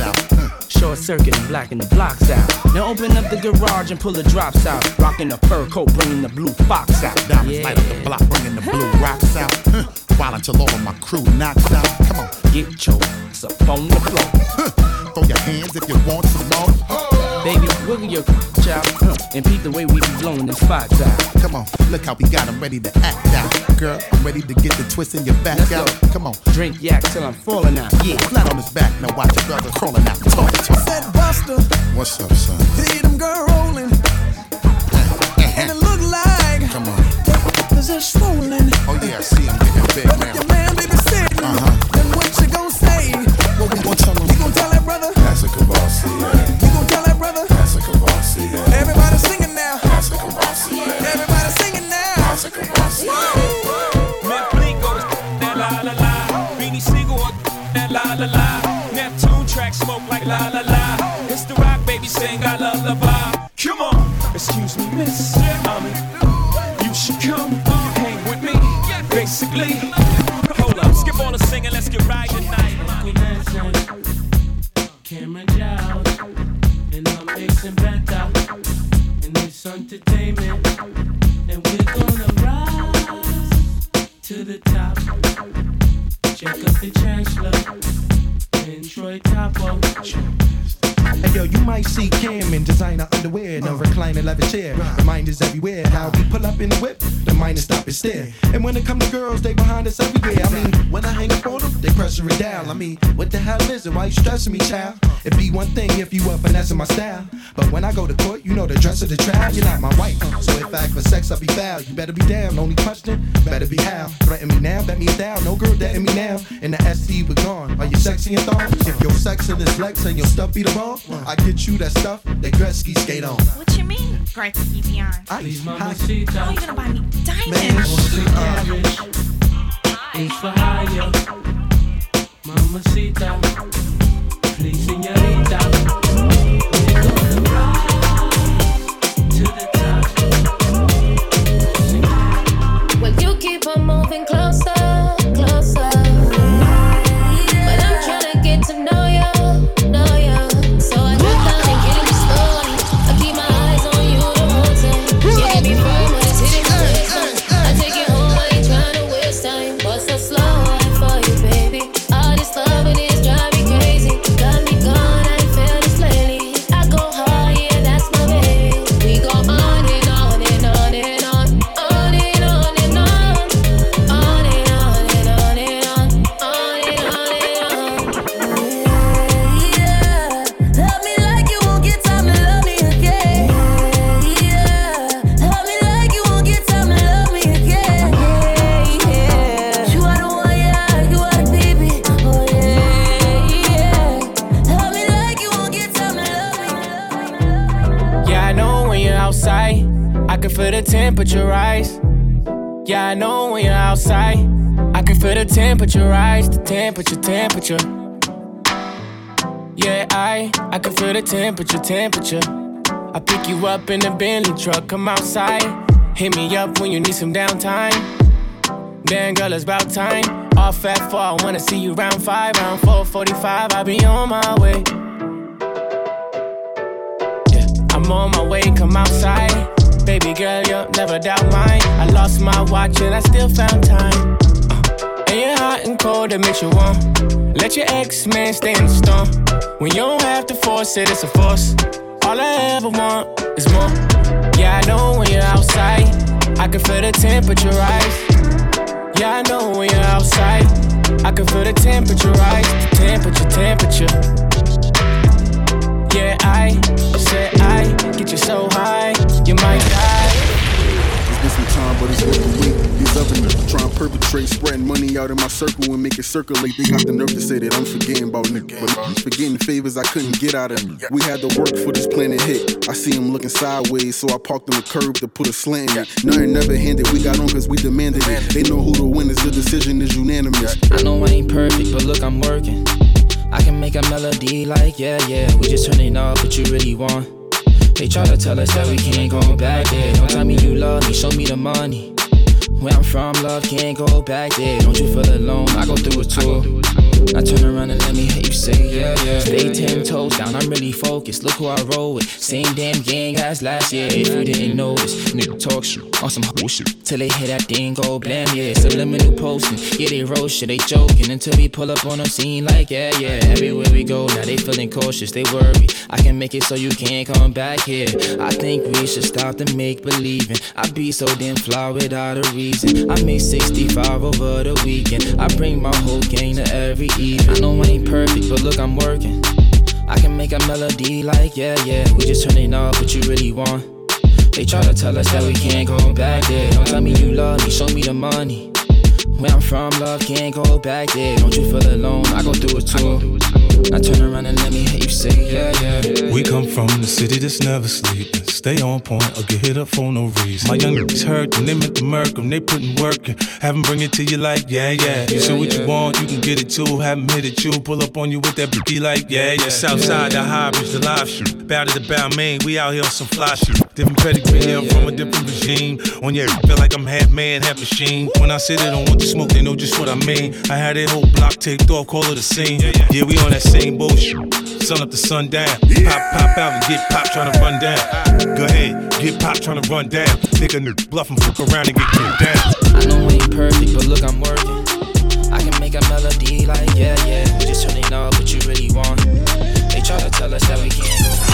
out. 0.00 0.16
Huh. 0.30 0.48
Short 0.68 0.96
circuit 0.96 1.36
and 1.36 1.48
blacking 1.48 1.78
the 1.78 1.86
blocks 1.86 2.30
out. 2.30 2.48
Now 2.72 2.86
open 2.86 3.16
up 3.16 3.28
the 3.30 3.36
garage 3.36 3.90
and 3.90 3.98
pull 3.98 4.12
the 4.12 4.22
drops 4.22 4.64
out. 4.64 4.96
Rocking 4.98 5.28
the 5.28 5.38
fur 5.48 5.66
coat, 5.66 5.92
bringing 5.94 6.22
the 6.22 6.28
blue 6.28 6.52
fox 6.68 7.02
out. 7.02 7.16
Diamonds 7.28 7.64
light 7.64 7.78
up 7.78 7.84
the 7.84 8.00
block, 8.04 8.22
bringing 8.28 8.54
the 8.54 8.62
blue 8.62 8.88
rocks 9.02 9.34
out. 9.34 9.52
Hmm. 9.66 10.20
While 10.20 10.34
until 10.34 10.60
all 10.60 10.70
of 10.70 10.82
my 10.84 10.94
crew 11.00 11.24
knocks 11.34 11.72
out. 11.72 11.86
Come 12.06 12.20
on, 12.20 12.28
Get 12.52 12.86
your 12.86 13.02
ass 13.02 13.42
up 13.42 13.68
on 13.68 13.88
the 13.88 13.98
floor. 13.98 14.30
Hmm. 14.54 15.14
throw 15.14 15.22
your 15.24 15.38
hands 15.38 15.74
if 15.74 15.88
you 15.88 15.96
want 16.06 16.26
some 16.26 16.48
more. 16.50 17.33
Baby, 17.44 17.68
wiggle 17.86 18.08
your 18.08 18.24
out 18.72 19.34
and 19.36 19.44
peep 19.44 19.62
the 19.62 19.70
way 19.70 19.84
we 19.84 20.00
be 20.00 20.06
blowing 20.18 20.46
this 20.46 20.58
spots 20.58 20.98
out. 21.02 21.20
Come 21.42 21.54
on, 21.54 21.66
look 21.90 22.06
how 22.06 22.14
we 22.14 22.24
got 22.30 22.48
'em 22.48 22.58
ready 22.58 22.80
to 22.80 22.90
act 23.04 23.26
out. 23.36 23.76
Girl, 23.78 24.00
I'm 24.12 24.22
ready 24.24 24.40
to 24.40 24.54
get 24.54 24.72
the 24.78 24.84
twist 24.88 25.14
in 25.14 25.26
your 25.26 25.34
back 25.44 25.58
Let's 25.58 25.72
out. 25.72 25.86
go. 26.00 26.08
Come 26.14 26.26
on, 26.26 26.34
Drink 26.54 26.76
yak 26.80 27.02
till 27.12 27.22
I'm 27.24 27.34
falling 27.34 27.78
out. 27.78 27.92
Yeah. 28.02 28.16
flat 28.32 28.50
on 28.50 28.56
his 28.56 28.70
back. 28.70 28.90
Now 29.02 29.14
watch 29.14 29.36
your 29.36 29.44
brother 29.44 29.70
crawling 29.76 30.06
out. 30.08 30.18
Talk 30.32 30.50
to 30.52 30.72
him. 30.72 30.80
Said 30.88 31.12
Buster, 31.12 31.60
What's 31.94 32.18
up, 32.20 32.32
son? 32.32 32.58
see 32.80 32.98
them 33.00 33.18
girl 33.18 33.44
rolling, 33.48 33.92
and 35.58 35.70
it 35.70 35.76
look 35.76 36.00
like 36.00 36.70
Come 36.72 36.88
on. 36.88 37.04
cause 37.68 37.88
they're 37.88 38.00
swollen. 38.00 38.70
Oh 38.88 38.98
yeah, 39.02 39.18
I 39.18 39.20
see 39.20 39.42
him 39.44 39.56
getting 39.58 39.94
big 39.94 40.06
But 40.08 40.14
if 40.14 40.20
now. 40.20 40.34
your 40.34 40.46
man 40.48 40.74
baby 40.76 40.96
sitting, 40.96 41.36
then 41.36 41.54
what 41.60 41.83
down. 102.30 102.68
I 102.68 102.74
mean, 102.74 102.96
what 103.16 103.30
the 103.30 103.38
hell 103.38 103.60
is 103.70 103.86
it? 103.86 103.92
Why 103.92 104.06
you 104.06 104.12
stressing 104.12 104.52
me, 104.52 104.58
child? 104.58 104.98
It'd 105.24 105.38
be 105.38 105.50
one 105.50 105.68
thing 105.68 105.90
if 105.98 106.12
you 106.12 106.26
were 106.28 106.36
finessing 106.38 106.76
my 106.76 106.84
style. 106.84 107.26
But 107.56 107.70
when 107.72 107.84
I 107.84 107.92
go 107.92 108.06
to 108.06 108.14
court, 108.24 108.44
you 108.44 108.54
know 108.54 108.66
the 108.66 108.74
dress 108.74 109.02
of 109.02 109.08
the 109.08 109.16
trial. 109.16 109.52
You're 109.52 109.64
not 109.64 109.80
my 109.80 109.94
wife. 109.96 110.18
So 110.42 110.52
if 110.52 110.74
I 110.74 110.78
ask 110.78 110.94
for 110.94 111.00
sex, 111.00 111.30
I'll 111.30 111.40
be 111.40 111.46
foul. 111.46 111.80
You 111.80 111.94
better 111.94 112.12
be 112.12 112.22
down. 112.26 112.58
Only 112.58 112.76
question, 112.76 113.32
better 113.44 113.66
be 113.66 113.76
how. 113.76 114.08
Threaten 114.24 114.48
me 114.48 114.60
now, 114.60 114.84
bet 114.84 114.98
me 114.98 115.06
down. 115.16 115.42
No 115.44 115.56
girl 115.56 115.74
dating 115.74 116.04
me 116.04 116.14
now. 116.14 116.40
In 116.62 116.72
the 116.72 116.94
SC, 116.94 117.26
we're 117.28 117.34
gone. 117.44 117.80
Are 117.80 117.86
you 117.86 117.96
sexy 117.96 118.34
and 118.34 118.44
thong? 118.44 118.60
If 118.86 119.00
your 119.00 119.12
sex 119.12 119.48
in 119.48 119.58
this 119.58 119.74
flex 119.76 120.04
and 120.04 120.16
your 120.16 120.26
stuff 120.26 120.52
be 120.52 120.62
the 120.62 120.72
bomb, 120.72 121.00
I 121.26 121.34
get 121.36 121.66
you 121.66 121.78
that 121.78 121.92
stuff 121.92 122.22
that 122.24 122.52
Gretzky 122.54 122.96
skate 122.98 123.24
on. 123.24 123.40
What 123.56 123.76
you 123.76 123.84
mean, 123.84 124.18
Gretzky 124.26 124.82
Beyond? 124.82 125.28
Ice, 125.30 125.60
Mamacita. 125.64 126.32
How 126.32 126.50
you 126.50 126.60
gonna 126.60 126.74
buy 126.74 126.88
me 126.88 127.00
Man, 127.50 127.74
diamonds? 128.64 129.04
It's 130.16 130.34
for 130.40 130.50
higher. 130.50 131.63
Mamacita. 132.54 133.38
Please, 134.56 134.80
señorita. 134.86 135.58
We're 136.72 137.02
gonna 137.02 137.40
rise 137.50 138.84
to 139.36 139.44
the 139.58 139.66
top. 139.72 140.04
Well, 143.00 143.14
you 143.20 143.30
keep 143.36 143.66
on 143.66 143.80
moving 143.84 144.24
closer, 144.26 144.43
temperature 201.24 201.46
rise. 201.46 202.00
Yeah, 202.84 203.08
I 203.08 203.14
know 203.14 203.52
when 203.52 203.64
you're 203.64 203.72
outside, 203.72 204.38
I 204.94 205.02
can 205.02 205.18
feel 205.18 205.34
the 205.34 205.46
temperature 205.46 206.06
rise, 206.06 206.50
the 206.50 206.62
temperature, 206.62 207.16
temperature. 207.16 207.78
Yeah, 209.74 210.06
I, 210.10 210.50
I 210.70 210.78
can 210.78 210.92
feel 210.92 211.14
the 211.14 211.22
temperature, 211.22 211.78
temperature. 211.78 212.40
I 213.14 213.20
pick 213.20 213.48
you 213.48 213.66
up 213.66 213.88
in 213.88 214.00
the 214.00 214.10
Bentley 214.10 214.54
truck, 214.62 214.86
come 214.86 215.08
outside. 215.08 215.64
Hit 216.14 216.36
me 216.36 216.54
up 216.56 216.78
when 216.78 216.92
you 216.92 217.00
need 217.00 217.14
some 217.14 217.32
downtime. 217.32 217.94
Damn, 219.06 219.32
girl, 219.34 219.52
it's 219.54 219.64
about 219.64 219.88
time. 219.90 220.24
Off 220.58 220.84
at 220.84 221.10
four, 221.10 221.20
I 221.20 221.36
wanna 221.42 221.58
see 221.58 221.78
you 221.78 221.94
round 221.94 222.22
five, 222.22 222.54
round 222.56 222.80
four 222.80 223.04
forty-five. 223.04 223.72
I'll 223.72 223.84
be 223.84 224.04
on 224.04 224.28
my 224.28 224.54
way. 224.60 224.82
Yeah, 227.50 227.66
I'm 227.94 228.12
on 228.12 228.30
my 228.32 228.46
way, 228.46 228.62
come 228.76 228.96
outside. 228.96 229.73
Baby 230.04 230.34
girl, 230.34 230.62
you'll 230.68 230.90
never 230.90 231.18
doubt 231.18 231.50
mine. 231.50 231.80
I 231.82 232.06
lost 232.12 232.40
my 232.40 232.60
watch 232.70 233.00
and 233.00 233.14
I 233.14 233.20
still 233.20 233.48
found 233.48 233.84
time. 233.84 234.36
Uh, 234.70 235.24
and 235.28 235.40
you're 235.40 235.56
hot 235.56 235.80
and 235.84 235.98
cold, 235.98 236.30
that 236.30 236.40
makes 236.40 236.60
you 236.60 236.68
warm. 236.68 237.54
Let 237.54 237.74
your 237.74 237.86
ex 237.88 238.26
man 238.26 238.52
stay 238.52 238.74
in 238.74 238.84
the 238.84 238.92
storm. 238.92 239.28
When 239.78 239.90
you 239.92 240.02
don't 240.02 240.20
have 240.22 240.44
to 240.46 240.54
force 240.54 240.96
it, 240.98 241.10
it's 241.10 241.22
a 241.22 241.28
force. 241.28 241.74
All 242.24 242.38
I 242.38 242.76
ever 242.76 242.90
want 242.90 243.40
is 243.56 243.66
more. 243.72 243.88
Yeah, 244.58 244.80
I 244.82 244.86
know 244.86 245.18
when 245.18 245.30
you're 245.30 245.42
outside, 245.42 246.04
I 246.58 246.68
can 246.68 246.80
feel 246.80 247.00
the 247.00 247.12
temperature 247.12 247.70
rise. 247.70 248.18
Yeah, 249.18 249.40
I 249.40 249.42
know 249.48 249.70
when 249.78 249.88
you're 249.88 250.00
outside, 250.00 250.66
I 251.24 251.32
can 251.32 251.46
feel 251.46 251.64
the 251.64 251.72
temperature 251.72 252.30
rise. 252.32 252.68
The 252.90 252.96
temperature, 252.96 253.48
temperature. 253.48 254.53
Yeah, 256.14 256.36
I 256.42 256.70
said 257.18 257.60
I 257.60 257.90
get 258.12 258.30
you 258.30 258.36
so 258.36 258.68
high, 258.70 259.10
you 259.44 259.56
might 259.56 259.80
die. 259.80 260.30
It's 261.26 261.40
been 261.42 261.50
some 261.50 261.66
time, 261.74 261.98
but 261.98 262.08
it's 262.08 262.22
worth 262.22 262.38
the 262.38 262.50
wait. 262.62 262.98
These 263.00 263.16
other 263.16 263.34
niggas 263.34 263.68
trying 263.68 263.90
to 263.90 263.96
perpetrate, 263.98 264.48
spreading 264.48 264.86
money 264.86 265.18
out 265.18 265.32
in 265.32 265.36
my 265.38 265.48
circle 265.48 265.92
and 265.92 266.00
make 266.00 266.16
it 266.16 266.22
circulate. 266.22 266.76
They 266.78 266.84
got 266.84 267.04
the 267.04 267.12
nerve 267.12 267.30
to 267.30 267.40
say 267.40 267.58
that 267.58 267.74
I'm 267.74 267.84
forgetting 267.84 268.28
about 268.28 268.44
niggas. 268.44 268.80
But 268.80 268.96
I'm 268.96 269.16
forgetting 269.16 269.58
favors 269.58 269.96
I 269.96 270.04
couldn't 270.04 270.38
get 270.38 270.54
out 270.54 270.70
of 270.70 270.86
them. 270.86 271.00
We 271.10 271.20
had 271.22 271.40
to 271.40 271.48
work 271.58 271.74
for 271.82 271.90
this 271.90 272.06
planet 272.06 272.40
hit. 272.42 272.88
I 272.88 272.92
see 272.92 273.16
him 273.16 273.32
looking 273.32 273.48
sideways, 273.48 274.14
so 274.14 274.28
I 274.28 274.38
parked 274.38 274.70
on 274.70 274.78
the 274.80 274.86
curb 274.86 275.16
to 275.16 275.26
put 275.26 275.48
a 275.48 275.52
slant 275.52 275.90
in 275.96 276.02
it. 276.04 276.24
Nothing 276.24 276.52
never 276.52 276.76
handed, 276.76 277.10
we 277.10 277.24
got 277.24 277.40
on 277.40 277.48
cause 277.48 277.66
we 277.66 277.76
demanded 277.76 278.22
it. 278.28 278.54
They 278.54 278.62
know 278.62 278.80
who 278.80 278.92
the 278.92 279.04
winners, 279.04 279.42
the 279.42 279.50
decision 279.50 280.00
is 280.00 280.14
unanimous. 280.14 280.78
I 280.92 281.02
know 281.02 281.24
I 281.24 281.42
ain't 281.42 281.50
perfect, 281.50 281.90
but 281.90 282.04
look, 282.04 282.22
I'm 282.22 282.40
working. 282.40 282.86
I 283.52 283.62
can 283.62 283.78
make 283.80 283.94
a 283.94 284.02
melody 284.10 284.64
like, 284.66 284.98
yeah, 284.98 285.18
yeah. 285.26 285.54
We 285.56 285.68
just 285.68 285.90
turning 285.90 286.16
up 286.16 286.38
what 286.38 286.56
you 286.56 286.64
really 286.64 286.94
want. 286.94 287.28
They 287.94 288.08
try 288.08 288.24
to 288.24 288.36
tell 288.36 288.58
us 288.58 288.74
that 288.74 288.86
we 288.88 288.96
can't 288.96 289.30
go 289.30 289.56
back 289.56 289.86
there. 289.90 290.12
Don't 290.14 290.28
tell 290.28 290.44
me 290.44 290.56
you 290.58 290.74
love 290.74 291.06
me, 291.06 291.14
show 291.14 291.30
me 291.30 291.46
the 291.46 291.56
money. 291.56 292.14
Where 292.80 292.92
I'm 292.92 293.02
from, 293.02 293.32
love 293.42 293.62
can't 293.62 293.96
go 293.96 294.20
back 294.22 294.54
there. 294.56 294.80
Don't 294.80 294.98
you 294.98 295.12
feel 295.12 295.34
alone? 295.36 295.68
I 295.70 295.86
go 295.86 295.96
through 295.96 296.20
a 296.20 296.24
tour. 296.24 296.93
I 297.36 297.42
turn 297.42 297.64
around 297.64 297.90
and 297.90 298.00
let 298.02 298.14
me 298.14 298.26
hear 298.26 298.42
you 298.42 298.52
say, 298.52 298.88
yeah, 298.88 299.14
yeah. 299.24 299.38
Stay 299.40 299.72
ten 299.72 300.04
toes 300.04 300.36
down, 300.36 300.54
I'm 300.54 300.68
really 300.68 300.92
focused. 300.92 301.42
Look 301.44 301.54
who 301.54 301.66
I 301.66 301.80
roll 301.94 302.14
with. 302.14 302.28
Same 302.28 302.72
damn 302.74 303.02
gang 303.02 303.36
as 303.36 303.62
last 303.62 303.92
year. 303.92 304.08
If 304.10 304.28
you 304.28 304.44
didn't 304.44 304.76
notice, 304.76 305.32
nigga 305.32 305.58
talk 305.58 305.84
shit 305.84 306.02
on 306.22 306.30
some 306.30 306.42
whole 306.42 306.68
shit. 306.68 307.04
Till 307.04 307.18
they 307.18 307.28
hear 307.28 307.48
that 307.48 307.62
thing 307.62 307.94
go 307.94 308.18
blam, 308.18 308.48
yeah. 308.54 308.74
Subliminal 308.74 309.32
posting, 309.32 309.78
yeah, 309.98 310.08
they 310.08 310.24
roll 310.24 310.48
shit, 310.48 310.68
they 310.68 310.78
joking. 310.78 311.30
Until 311.30 311.56
we 311.56 311.68
pull 311.68 311.90
up 311.90 312.04
on 312.06 312.18
the 312.18 312.28
scene 312.28 312.64
like, 312.64 312.90
yeah, 312.90 313.16
yeah. 313.18 313.40
Everywhere 313.44 313.90
we 313.90 314.04
go, 314.04 314.26
now 314.26 314.44
they 314.44 314.56
feeling 314.56 314.90
cautious, 314.90 315.32
they 315.32 315.44
worry. 315.52 315.86
I 316.10 316.18
can 316.18 316.38
make 316.38 316.54
it 316.54 316.62
so 316.62 316.74
you 316.74 316.90
can't 316.90 317.26
come 317.26 317.52
back 317.52 317.80
here. 317.80 318.08
I 318.40 318.50
think 318.50 318.84
we 318.96 319.06
should 319.06 319.24
stop 319.24 319.56
the 319.56 319.72
make 319.74 320.02
believing. 320.02 320.56
I 320.76 320.88
be 320.90 321.10
so 321.12 321.26
damn 321.36 321.56
fly 321.56 321.90
without 321.90 322.36
a 322.36 322.52
reason. 322.52 323.10
I 323.10 323.22
made 323.24 323.40
65 323.40 324.22
over 324.22 324.62
the 324.62 324.80
weekend. 324.84 325.40
I 325.40 325.48
bring 325.56 325.82
my 325.82 325.94
whole 325.96 326.20
gang 326.22 326.56
to 326.56 326.74
every 326.74 327.03
even. 327.18 327.56
I 327.56 327.58
know 327.60 327.82
I 327.82 327.86
ain't 327.86 328.08
perfect, 328.08 328.48
but 328.48 328.62
look, 328.62 328.78
I'm 328.78 328.96
working. 328.96 329.42
I 330.08 330.18
can 330.20 330.36
make 330.36 330.52
a 330.52 330.58
melody 330.66 331.22
like, 331.22 331.56
yeah, 331.56 331.76
yeah. 331.84 332.10
We 332.12 332.24
just 332.24 332.48
turning 332.48 332.74
off, 332.74 333.00
what 333.00 333.14
you 333.14 333.22
really 333.22 333.52
want. 333.52 333.82
They 334.52 334.64
try 334.64 334.82
to 334.82 334.94
tell 334.94 335.16
us 335.18 335.30
that 335.32 335.42
we 335.42 335.52
can't 335.52 335.88
go 335.88 336.12
back 336.12 336.46
there. 336.46 336.70
Don't 336.72 336.86
tell 336.86 337.00
me 337.00 337.14
you 337.16 337.32
love 337.32 337.64
me, 337.64 337.70
show 337.70 337.86
me 337.88 338.02
the 338.02 338.14
money. 338.14 338.70
Where 339.38 339.50
I'm 339.50 339.60
from, 339.60 339.90
love 340.00 340.20
can't 340.20 340.54
go 340.54 340.78
back 340.78 341.10
there. 341.12 341.36
Don't 341.38 341.56
you 341.56 341.68
feel 341.70 341.94
alone? 341.94 342.26
I 342.26 342.42
go 342.42 342.52
through 342.52 342.78
a 342.78 342.82
tour. 342.82 343.43
I 343.92 343.98
turn 344.00 344.22
around 344.22 344.46
and 344.46 344.58
let 344.58 344.72
me 344.72 344.84
hear 344.86 345.00
you 345.00 345.08
say, 345.08 345.34
yeah, 345.52 345.72
yeah. 345.80 346.32
We 346.32 346.42
come 346.42 346.66
from 346.66 346.88
the 347.00 347.06
city 347.06 347.38
that's 347.38 347.60
never 347.60 347.88
sleeping. 347.88 348.42
Stay 348.44 348.80
on 348.80 349.00
point 349.00 349.38
or 349.38 349.42
get 349.42 349.60
hit 349.66 349.76
up 349.76 349.88
for 349.88 350.10
no 350.10 350.26
reason. 350.42 350.68
My 350.68 350.76
young 350.76 350.94
niggas 350.96 351.22
hurt 351.22 351.56
and 351.58 351.68
they 351.68 351.74
the 351.74 351.88
to 351.88 352.04
murk 352.04 352.38
'em. 352.38 352.48
They 352.48 352.60
putting 352.60 352.94
work 352.96 353.28
in. 353.28 353.36
Have 353.60 353.74
'em 353.74 353.82
bring 353.82 354.00
it 354.00 354.12
to 354.12 354.24
you 354.24 354.38
like, 354.38 354.64
yeah, 354.68 354.90
yeah. 354.90 355.30
You 355.30 355.38
say 355.40 355.56
what 355.56 355.72
you 355.76 355.86
want, 355.86 356.18
you 356.20 356.26
can 356.26 356.40
get 356.40 356.60
it 356.62 356.70
too. 356.70 356.98
Have 356.98 357.18
'em 357.18 357.28
hit 357.28 357.44
it 357.44 357.62
you. 357.62 357.72
Pull 357.72 358.02
up 358.02 358.16
on 358.16 358.30
you 358.30 358.40
with 358.40 358.54
that 358.56 358.70
blicky 358.70 359.00
like, 359.00 359.26
yeah, 359.28 359.52
yeah. 359.52 359.68
Southside, 359.68 360.32
the 360.32 360.42
high 360.42 360.70
bridge, 360.70 360.92
the 360.92 361.00
live 361.00 361.28
shoot. 361.28 361.68
Bow 361.68 361.84
to 361.84 361.98
the 361.98 362.06
bow 362.08 362.28
main, 362.36 362.60
we 362.64 362.78
out 362.78 362.94
here 362.94 363.04
on 363.04 363.10
some 363.10 363.26
fly 363.26 363.54
shit. 363.54 363.76
Different 363.94 364.18
pedigree, 364.18 364.72
I'm 364.72 364.86
from 364.88 365.08
a 365.08 365.12
different 365.12 365.46
regime. 365.46 365.98
On 366.22 366.34
your 366.34 366.48
feel 366.66 366.76
like 366.78 366.94
I'm 366.94 367.06
half 367.06 367.30
man, 367.30 367.62
half 367.62 367.78
machine. 367.78 368.30
When 368.40 368.50
I 368.50 368.56
say 368.56 368.76
they 368.76 368.90
don't 368.90 369.08
want 369.08 369.20
to 369.20 369.26
smoke, 369.26 369.50
they 369.50 369.62
know 369.62 369.76
just 369.76 369.98
what 369.98 370.08
I 370.08 370.14
mean. 370.26 370.54
I 370.70 370.76
had 370.76 370.96
that 370.96 371.10
whole 371.10 371.26
block 371.26 371.56
taped 371.56 371.90
off, 371.90 372.06
call 372.06 372.24
it 372.32 372.38
a 372.38 372.42
scene. 372.42 372.80
Yeah, 373.10 373.24
we 373.24 373.36
on 373.38 373.50
that 373.50 373.62
same 373.64 373.98
bullshit. 373.98 374.36
Sun 374.82 375.02
up 375.02 375.10
to 375.10 375.16
sundown. 375.16 375.66
Pop, 375.66 376.22
pop 376.32 376.58
out 376.58 376.72
and 376.72 376.84
get 376.86 377.08
pop 377.10 377.24
trying 377.32 377.52
to 377.52 377.58
run 377.60 377.80
down. 377.80 377.98
Go 378.56 378.64
ahead, 378.64 379.10
get 379.20 379.40
pop 379.40 379.56
trying 379.56 379.80
to 379.80 379.90
run 379.90 380.08
down. 380.08 380.26
Nigga, 380.60 380.80
nigga, 380.80 381.08
bluff 381.10 381.30
and 381.30 381.42
fuck 381.42 381.58
around 381.60 381.88
and 381.88 381.96
get 381.96 382.08
kicked 382.12 382.40
down. 382.40 382.60
I 382.94 383.04
know 383.06 383.26
we 383.26 383.34
ain't 383.34 383.50
perfect, 383.50 383.94
but 383.94 384.06
look, 384.06 384.22
I'm 384.22 384.40
working. 384.40 384.84
I 385.52 385.60
can 385.62 385.80
make 385.80 385.94
a 385.94 386.02
melody 386.08 386.66
like, 386.66 386.94
yeah, 386.94 387.16
yeah. 387.26 387.58
Just 387.58 387.88
turning 387.88 388.12
up 388.12 388.34
what 388.34 388.52
you 388.52 388.60
really 388.68 388.90
want. 388.92 389.20
They 389.90 390.00
try 390.00 390.18
to 390.18 390.30
tell 390.30 390.52
us 390.52 390.66
that 390.68 390.78
we 390.82 390.90
can't 390.90 391.48
go. 391.48 391.53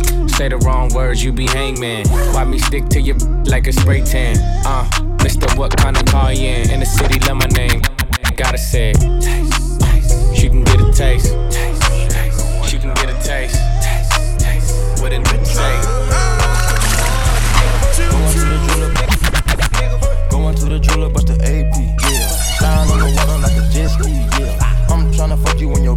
Say 0.37 0.47
the 0.49 0.57
wrong 0.57 0.89
words, 0.95 1.23
you 1.23 1.31
be 1.31 1.45
hangman. 1.45 2.07
Why 2.33 2.43
me 2.45 2.57
stick 2.57 2.89
to 2.89 2.99
you 2.99 3.13
like 3.45 3.67
a 3.67 3.71
spray 3.71 4.01
tan? 4.01 4.37
Uh, 4.65 4.89
Mister, 5.21 5.47
what 5.55 5.77
kind 5.77 5.95
of 5.95 6.05
car 6.05 6.33
you 6.33 6.47
in? 6.47 6.71
In 6.71 6.79
the 6.79 6.85
city, 6.85 7.19
love 7.27 7.37
my 7.37 7.45
name. 7.53 7.81
Gotta 8.35 8.57
say 8.57 8.93
it. 8.95 8.97
She 10.35 10.49
can 10.49 10.63
get 10.63 10.81
a 10.81 10.91
taste. 10.91 11.27
She 12.67 12.79
can 12.79 12.93
get 12.95 13.09
a 13.09 13.19
taste. 13.21 13.59
What 14.99 15.13
it 15.13 15.27
say? 15.45 15.81
Going 20.31 20.55
to 20.55 20.65
the 20.65 20.79
jeweler, 20.79 21.09
bust 21.09 21.27
the 21.27 21.35
AP, 21.35 21.75
yeah. 22.09 22.59
Down 22.59 22.89
on 22.89 22.99
the 22.99 23.05
water 23.15 23.37
like 23.37 23.57
a 23.57 23.67
jet 23.71 23.89
ski, 23.89 24.09
yeah. 24.39 24.87
I'm 24.89 25.11
tryna 25.11 25.37
fuck 25.45 25.59
you 25.59 25.71
and 25.73 25.83
your 25.83 25.90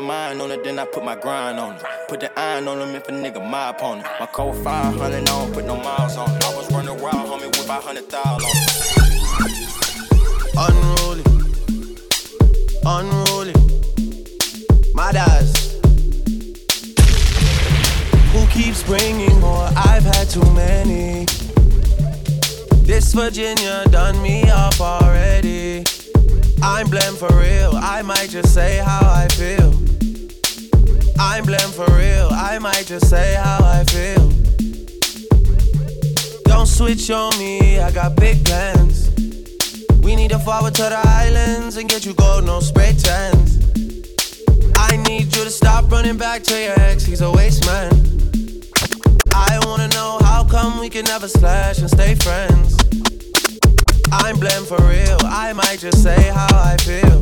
my 0.00 0.06
mind 0.06 0.40
on 0.40 0.50
it, 0.52 0.62
then 0.62 0.78
I 0.78 0.84
put 0.84 1.04
my 1.04 1.16
grind 1.16 1.58
on 1.58 1.74
it. 1.74 1.82
Put 2.08 2.20
the 2.20 2.38
iron 2.38 2.68
on 2.68 2.78
them 2.78 2.94
if 2.94 3.08
a 3.08 3.12
nigga 3.12 3.44
my 3.44 3.70
opponent. 3.70 4.06
My 4.20 4.26
code 4.26 4.62
500, 4.62 5.02
I 5.02 5.24
don't 5.24 5.52
put 5.52 5.64
no 5.64 5.76
miles 5.76 6.16
on 6.16 6.30
it. 6.36 6.44
I 6.44 6.54
was 6.54 6.70
running 6.70 7.00
wild, 7.00 7.28
homie, 7.28 7.46
with 7.46 7.66
500,000 7.66 8.14
on 8.16 8.52
it. 8.54 8.94
Unruly, 10.66 11.24
unruly, 12.86 13.54
my 14.94 15.10
dads. 15.10 15.80
Who 18.32 18.46
keeps 18.48 18.84
bringing 18.84 19.40
more? 19.40 19.68
I've 19.74 20.04
had 20.04 20.28
too 20.30 20.48
many. 20.52 21.26
This 22.86 23.12
Virginia 23.14 23.84
done 23.90 24.22
me 24.22 24.48
up 24.48 24.80
already. 24.80 25.84
I'm 26.62 26.88
blamed 26.90 27.18
for 27.18 27.28
real. 27.34 27.72
I 27.74 28.02
might 28.02 28.30
just 28.30 28.52
say 28.52 28.78
how 28.78 29.00
I 29.02 29.28
feel. 29.28 29.72
I'm 31.18 31.44
blamed 31.44 31.74
for 31.74 31.86
real. 31.96 32.28
I 32.30 32.58
might 32.60 32.86
just 32.86 33.08
say 33.08 33.34
how 33.34 33.58
I 33.62 33.84
feel. 33.84 34.28
Don't 36.44 36.66
switch 36.66 37.10
on 37.10 37.36
me. 37.38 37.78
I 37.78 37.90
got 37.90 38.16
big 38.16 38.44
plans. 38.44 39.10
We 40.02 40.16
need 40.16 40.30
to 40.30 40.38
forward 40.38 40.74
to 40.76 40.82
the 40.82 41.02
islands 41.04 41.76
and 41.76 41.88
get 41.88 42.06
you 42.06 42.14
gold, 42.14 42.44
no 42.44 42.60
spray 42.60 42.92
tans. 42.92 43.58
I 44.76 44.96
need 44.96 45.36
you 45.36 45.44
to 45.44 45.50
stop 45.50 45.90
running 45.90 46.16
back 46.16 46.42
to 46.44 46.58
your 46.58 46.78
ex. 46.80 47.04
He's 47.04 47.20
a 47.20 47.30
waste 47.30 47.66
man. 47.66 47.92
I 49.34 49.60
wanna 49.64 49.88
know 49.88 50.18
how 50.22 50.44
come 50.44 50.80
we 50.80 50.88
can 50.88 51.04
never 51.04 51.28
slash 51.28 51.78
and 51.78 51.90
stay 51.90 52.14
friends. 52.14 52.87
I'm 54.12 54.38
blamed 54.38 54.66
for 54.66 54.80
real. 54.82 55.18
I 55.24 55.52
might 55.52 55.78
just 55.78 56.02
say 56.02 56.30
how 56.30 56.48
I 56.52 56.76
feel. 56.78 57.20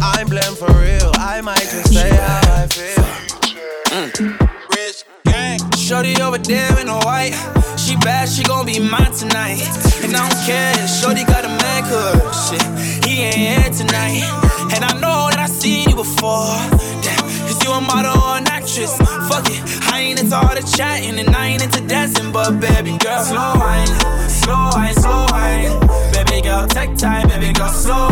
I'm 0.00 0.28
blamed 0.28 0.56
for 0.58 0.72
real. 0.80 1.10
I 1.16 1.40
might 1.40 1.58
just 1.58 1.92
say 1.92 2.10
how 2.10 2.62
I 2.62 2.66
feel. 2.66 3.04
Mm. 3.92 4.76
Rich 4.76 5.04
gang. 5.24 5.58
Shorty 5.76 6.20
over 6.22 6.38
there 6.38 6.78
in 6.80 6.86
the 6.86 6.98
white. 7.04 7.34
She 7.78 7.96
bad, 7.96 8.28
she 8.28 8.42
gon' 8.44 8.66
be 8.66 8.78
mine 8.78 9.12
tonight. 9.12 9.60
And 10.02 10.14
I 10.16 10.28
don't 10.28 10.40
care, 10.46 10.74
Shorty 10.86 11.24
got 11.24 11.44
a 11.44 11.48
man, 11.48 11.82
cause 11.90 12.50
shit, 12.50 13.04
he 13.04 13.22
ain't 13.22 13.34
here 13.34 13.70
tonight. 13.70 14.22
And 14.74 14.84
I 14.84 14.92
know 14.94 15.28
that 15.30 15.38
I 15.38 15.46
seen 15.46 15.88
you 15.88 15.96
before. 15.96 16.54
Damn, 17.02 17.26
is 17.50 17.62
you 17.64 17.70
a 17.72 17.80
model 17.80 18.16
or 18.22 18.38
an 18.38 18.46
actress? 18.48 18.96
Fuck 19.28 19.50
it, 19.50 19.60
I 19.92 20.00
ain't 20.00 20.20
into 20.20 20.36
all 20.36 20.54
the 20.54 20.62
chatting 20.76 21.18
and 21.18 21.34
I 21.34 21.48
ain't 21.48 21.62
into 21.62 21.80
dancing, 21.86 22.32
but 22.32 22.60
baby 22.60 22.96
girl, 22.98 23.22
slow 23.24 23.52
slow 23.52 23.60
wine, 23.60 23.88
time, 27.02 27.26
baby 27.26 27.52
slow 27.52 27.66
slow 27.74 28.11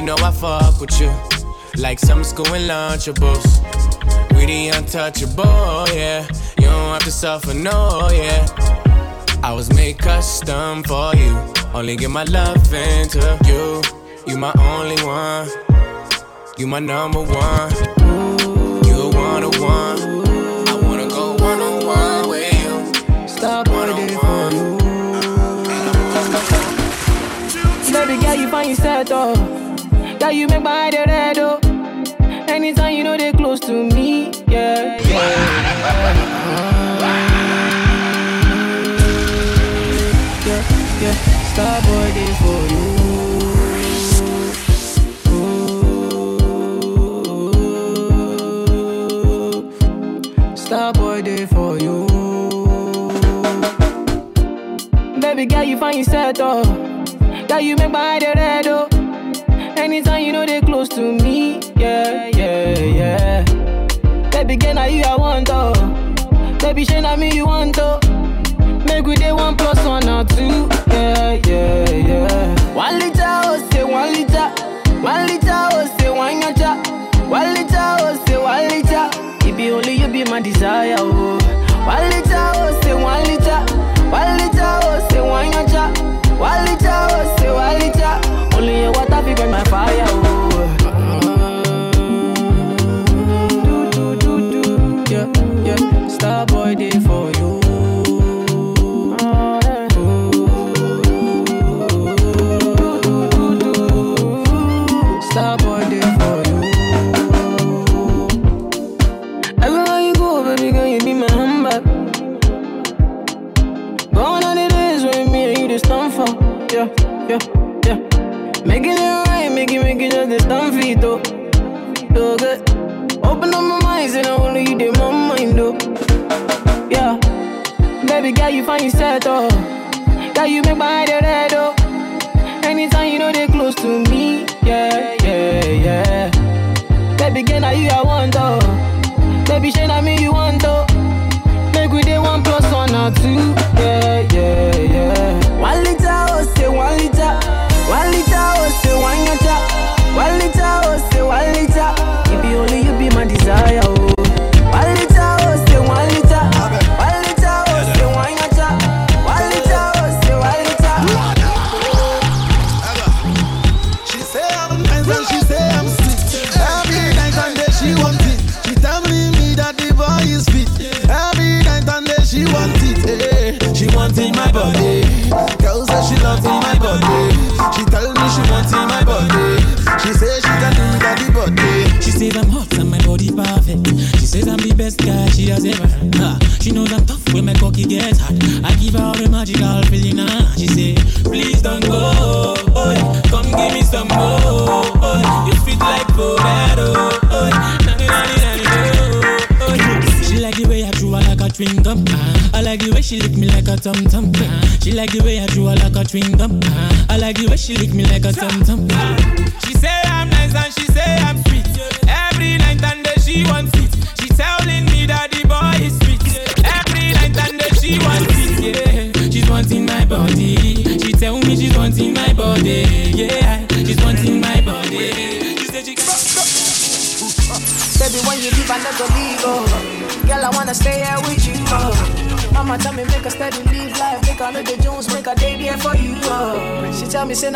Girl, 0.00 0.08
you 0.08 0.16
know 0.16 0.26
I 0.26 0.30
fuck 0.30 0.80
with 0.80 0.98
you. 1.00 1.12
Like 1.76 1.98
some 1.98 2.24
school 2.24 2.46
and 2.54 2.70
lunchables. 2.70 3.60
We 4.34 4.46
the 4.46 4.68
untouchable, 4.68 5.88
yeah. 5.94 6.26
You 6.58 6.64
don't 6.66 6.92
have 6.94 7.04
to 7.04 7.10
suffer, 7.10 7.52
no, 7.52 8.08
yeah. 8.10 8.46
I 9.42 9.52
was 9.52 9.70
made 9.74 9.98
custom 9.98 10.84
for 10.84 11.14
you. 11.16 11.36
Only 11.74 11.96
give 11.96 12.10
my 12.10 12.24
love 12.24 12.72
into 12.72 13.38
you. 13.44 13.82
You 14.26 14.38
my 14.38 14.52
only 14.58 15.02
one. 15.04 15.50
You 16.56 16.66
my 16.66 16.78
number 16.78 17.20
one. 17.20 17.72
You 18.86 19.02
a 19.02 19.10
one 19.10 19.44
on 19.44 19.60
one. 19.60 19.98
I 20.68 20.74
wanna 20.82 21.08
go 21.08 21.34
one 21.34 21.60
on 21.60 21.86
one 21.86 22.28
with 22.30 22.52
you. 22.62 23.28
Stop 23.28 23.68
what 23.68 23.90
I 23.90 23.96
did 23.96 24.10
for 24.18 24.50
you. 24.56 24.78
Baby 27.92 28.16
girl, 28.22 29.69
You 30.30 30.46
make 30.46 30.62
my 30.62 30.72
head 30.90 31.08
red, 31.08 31.38
oh. 31.38 31.58
Anytime 32.48 32.94
you 32.94 33.02
know 33.04 33.16
they 33.16 33.32
close 33.32 33.58
to 33.60 33.72
me, 33.72 34.30
yeah, 34.46 35.00
yeah. 35.02 36.40
Yeah, 40.46 40.62
yeah. 41.02 41.14
Star 41.52 41.80
boy, 41.82 42.12
day 42.14 42.32
for 42.40 42.60
you. 42.72 42.80
Star 50.54 50.92
boy, 50.92 51.22
day 51.22 51.46
for 51.46 51.78
you. 51.78 52.06
Baby 55.20 55.46
girl, 55.46 55.64
you 55.64 55.76
find 55.76 55.96
yourself, 55.98 56.36
oh. 56.40 56.64
Girl, 57.48 57.60
you 57.60 57.76
make 57.76 57.90
my. 57.90 58.19
Anytime 59.90 60.22
you 60.24 60.30
know 60.32 60.46
they 60.46 60.60
close 60.60 60.88
to 60.90 61.00
me, 61.00 61.58
yeah, 61.76 62.28
yeah, 62.28 62.78
yeah. 62.78 63.44
Baby 64.30 64.54
girl, 64.56 64.74
now 64.74 64.84
you 64.84 65.02
I 65.02 65.16
want, 65.16 65.48
oh. 65.50 65.72
Baby, 66.60 66.84
shey 66.84 67.00
na 67.00 67.16
me 67.16 67.34
you 67.34 67.44
want, 67.46 67.76
oh. 67.80 67.98
Make 68.86 69.04
we 69.04 69.16
day 69.16 69.32
one 69.32 69.56
plus 69.56 69.84
one 69.84 70.08
or 70.08 70.24
two, 70.24 70.68
yeah, 70.92 71.32
yeah, 71.44 71.90
yeah. 71.90 72.72
One 72.72 73.00
liter, 73.00 73.24
oh, 73.24 73.68
say 73.72 73.82
one 73.82 74.12
liter. 74.12 74.48
One 75.02 75.26
liter, 75.26 75.50
oh, 75.50 75.96
say 75.98 76.10
one 76.10 76.40
yacha. 76.40 77.28
One 77.28 77.52
liter, 77.54 77.74
oh, 77.76 78.24
say 78.26 78.38
one 78.38 78.68
liter. 78.68 79.10
It 79.48 79.56
be 79.56 79.70
only 79.72 79.94
you 79.94 80.06
be 80.06 80.22
my 80.30 80.40
desire, 80.40 80.94
oh. 80.98 81.09
Good. 122.38 122.60
Open 123.24 123.52
up 123.54 123.62
my 123.62 123.80
mind, 123.82 124.12
and 124.16 124.26
I 124.26 124.30
only 124.36 124.62
you 124.68 124.78
did 124.78 124.96
my 124.98 125.10
mind, 125.10 125.58
though. 125.58 125.72
Yeah. 126.88 127.18
Baby 128.06 128.32
girl, 128.32 128.50
you 128.50 128.64
find 128.64 128.82
yourself, 128.84 129.22
oh. 129.26 129.48
Girl, 130.34 130.46
you 130.46 130.62
make 130.62 130.76
my 130.76 130.90
head 130.90 131.22
red, 131.22 131.52
oh. 131.54 131.74
Anytime 132.64 133.12
you 133.12 133.18
know 133.18 133.32
they 133.32 133.46
close 133.46 133.74
to 133.76 134.04
me, 134.10 134.46
yeah, 134.62 135.16
yeah, 135.22 135.64
yeah. 135.66 137.16
Baby 137.16 137.42
girl, 137.42 137.60
now 137.60 137.70
you 137.70 137.88
I 137.88 138.02
want, 138.02 138.34
oh. 138.38 138.58
Baby, 139.46 139.70
shey 139.72 139.86
na 139.86 140.00
me 140.00 140.20
you 140.22 140.32
want, 140.32 140.49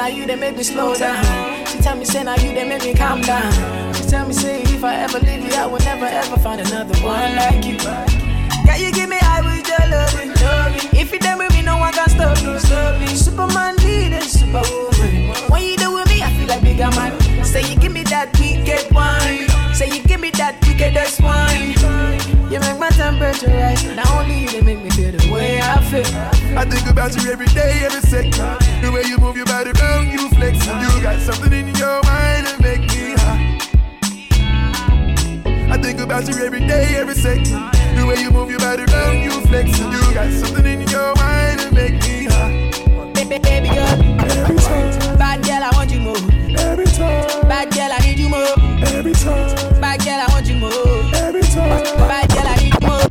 now 0.05 0.11
you 0.11 0.27
that 0.27 0.39
make 0.39 0.55
me 0.55 0.63
slow 0.63 0.95
down. 0.95 1.25
She 1.67 1.79
tell 1.79 1.97
me 1.97 2.05
say 2.05 2.23
now 2.25 2.37
you 2.37 2.53
that 2.53 2.69
make 2.69 2.85
me 2.85 2.93
calm 2.93 3.23
down. 3.23 3.53
She 3.95 4.05
tell 4.05 4.27
me 4.29 4.35
say 4.35 4.61
if 4.61 4.85
I 4.85 4.97
ever 4.97 5.19
leave 5.19 5.43
you, 5.43 5.55
I 5.55 5.65
will 5.65 5.79
never 5.79 6.05
ever 6.05 6.37
find 6.45 6.61
another 6.61 6.93
one 7.01 7.37
like 7.37 7.65
you. 7.65 7.79
Yeah, 8.69 8.77
you 8.77 8.93
give 8.93 9.09
me 9.09 9.17
high 9.17 9.41
with 9.41 9.65
your 9.65 9.85
loving. 9.89 10.33
If 10.93 11.11
you 11.11 11.19
done 11.19 11.39
with 11.39 11.55
me, 11.55 11.63
no 11.63 11.79
one 11.79 11.93
can 11.95 12.11
stop 12.11 12.37
me, 12.45 12.59
stop 12.59 13.01
me. 13.01 13.07
Superman 13.17 13.77
leading, 13.77 14.21
superwoman. 14.21 15.33
When 15.49 15.63
you 15.63 15.77
do 15.79 15.95
with 15.95 16.09
me, 16.13 16.21
I 16.21 16.29
feel 16.37 16.49
like 16.49 16.61
bigger 16.61 16.91
man. 16.93 17.17
Say 17.43 17.65
you 17.65 17.77
give 17.81 17.93
me 17.93 18.03
that 18.13 18.29
wicked 18.39 18.93
wine. 18.93 19.49
Say 19.73 19.89
you 19.89 20.05
give 20.05 20.21
me 20.21 20.31
that 20.37 20.61
wickedest 20.69 21.23
wine. 21.23 21.73
You 22.53 22.61
make 22.61 22.79
my 22.79 22.91
temperature 22.91 23.49
rise. 23.49 23.83
Not 23.97 24.11
only 24.21 24.37
you, 24.43 24.51
they 24.51 24.61
make 24.61 24.83
me 24.85 24.91
feel 24.91 25.13
the 25.13 25.33
way 25.33 25.63
I 25.63 25.81
feel. 25.89 26.44
I 26.57 26.65
think 26.65 26.89
about 26.89 27.15
you 27.17 27.31
every 27.33 27.47
day, 27.47 27.81
every 27.85 28.01
second. 28.01 28.33
The 28.83 28.91
way 28.93 29.03
you 29.07 29.19
move 29.19 29.37
your 29.37 29.47
body 29.47 29.71
around, 29.81 30.09
you 30.09 30.29
flex. 30.31 30.65
You 30.67 31.03
got 31.03 31.21
something 31.21 31.53
in 31.53 31.67
your 31.75 32.01
mind 32.05 32.47
that 32.47 32.59
make 32.61 32.81
me 32.81 33.15
high. 33.19 33.59
I 35.73 35.79
think 35.79 36.01
about 36.01 36.29
you 36.29 36.37
every 36.45 36.61
day, 36.61 36.95
every 36.97 37.15
second. 37.15 37.45
The 37.99 38.07
way 38.07 38.21
you 38.23 38.31
move 38.31 38.51
your 38.51 38.61
body 38.61 38.85
around, 38.85 39.23
you 39.23 39.41
flex. 39.47 39.79
You 39.79 40.15
got 40.15 40.31
something 40.33 40.65
in 40.65 40.81
your 40.89 41.15
mind 41.17 41.61
that 41.61 41.73
make 41.73 41.95
me 42.03 42.27
high. 42.31 42.71
Baby, 43.15 43.39
baby 43.39 43.69
girl. 43.69 44.21
Every 44.25 44.57
time, 44.57 45.19
Bad 45.19 45.43
girl, 45.45 45.63
I 45.63 45.71
want 45.75 45.91
you 45.91 46.01
more. 46.01 46.17
every 46.59 46.87
time, 46.87 47.49
Bad 47.49 47.73
girl, 47.75 47.91
I 47.91 47.99
need 48.07 48.19
you 48.19 48.29
more. 48.29 48.55
every 48.95 49.13
time, 49.13 49.81
Bad 49.81 50.05
girl, 50.05 50.21
I 50.23 50.27
want 50.33 50.47
you 50.47 50.57
more. 50.57 50.71
every 51.15 51.43
time, 51.43 51.83
Bad 52.09 52.29
girl, 52.31 52.47
I 52.47 52.57
need 52.63 52.75
you 52.75 52.87
more. 52.87 53.03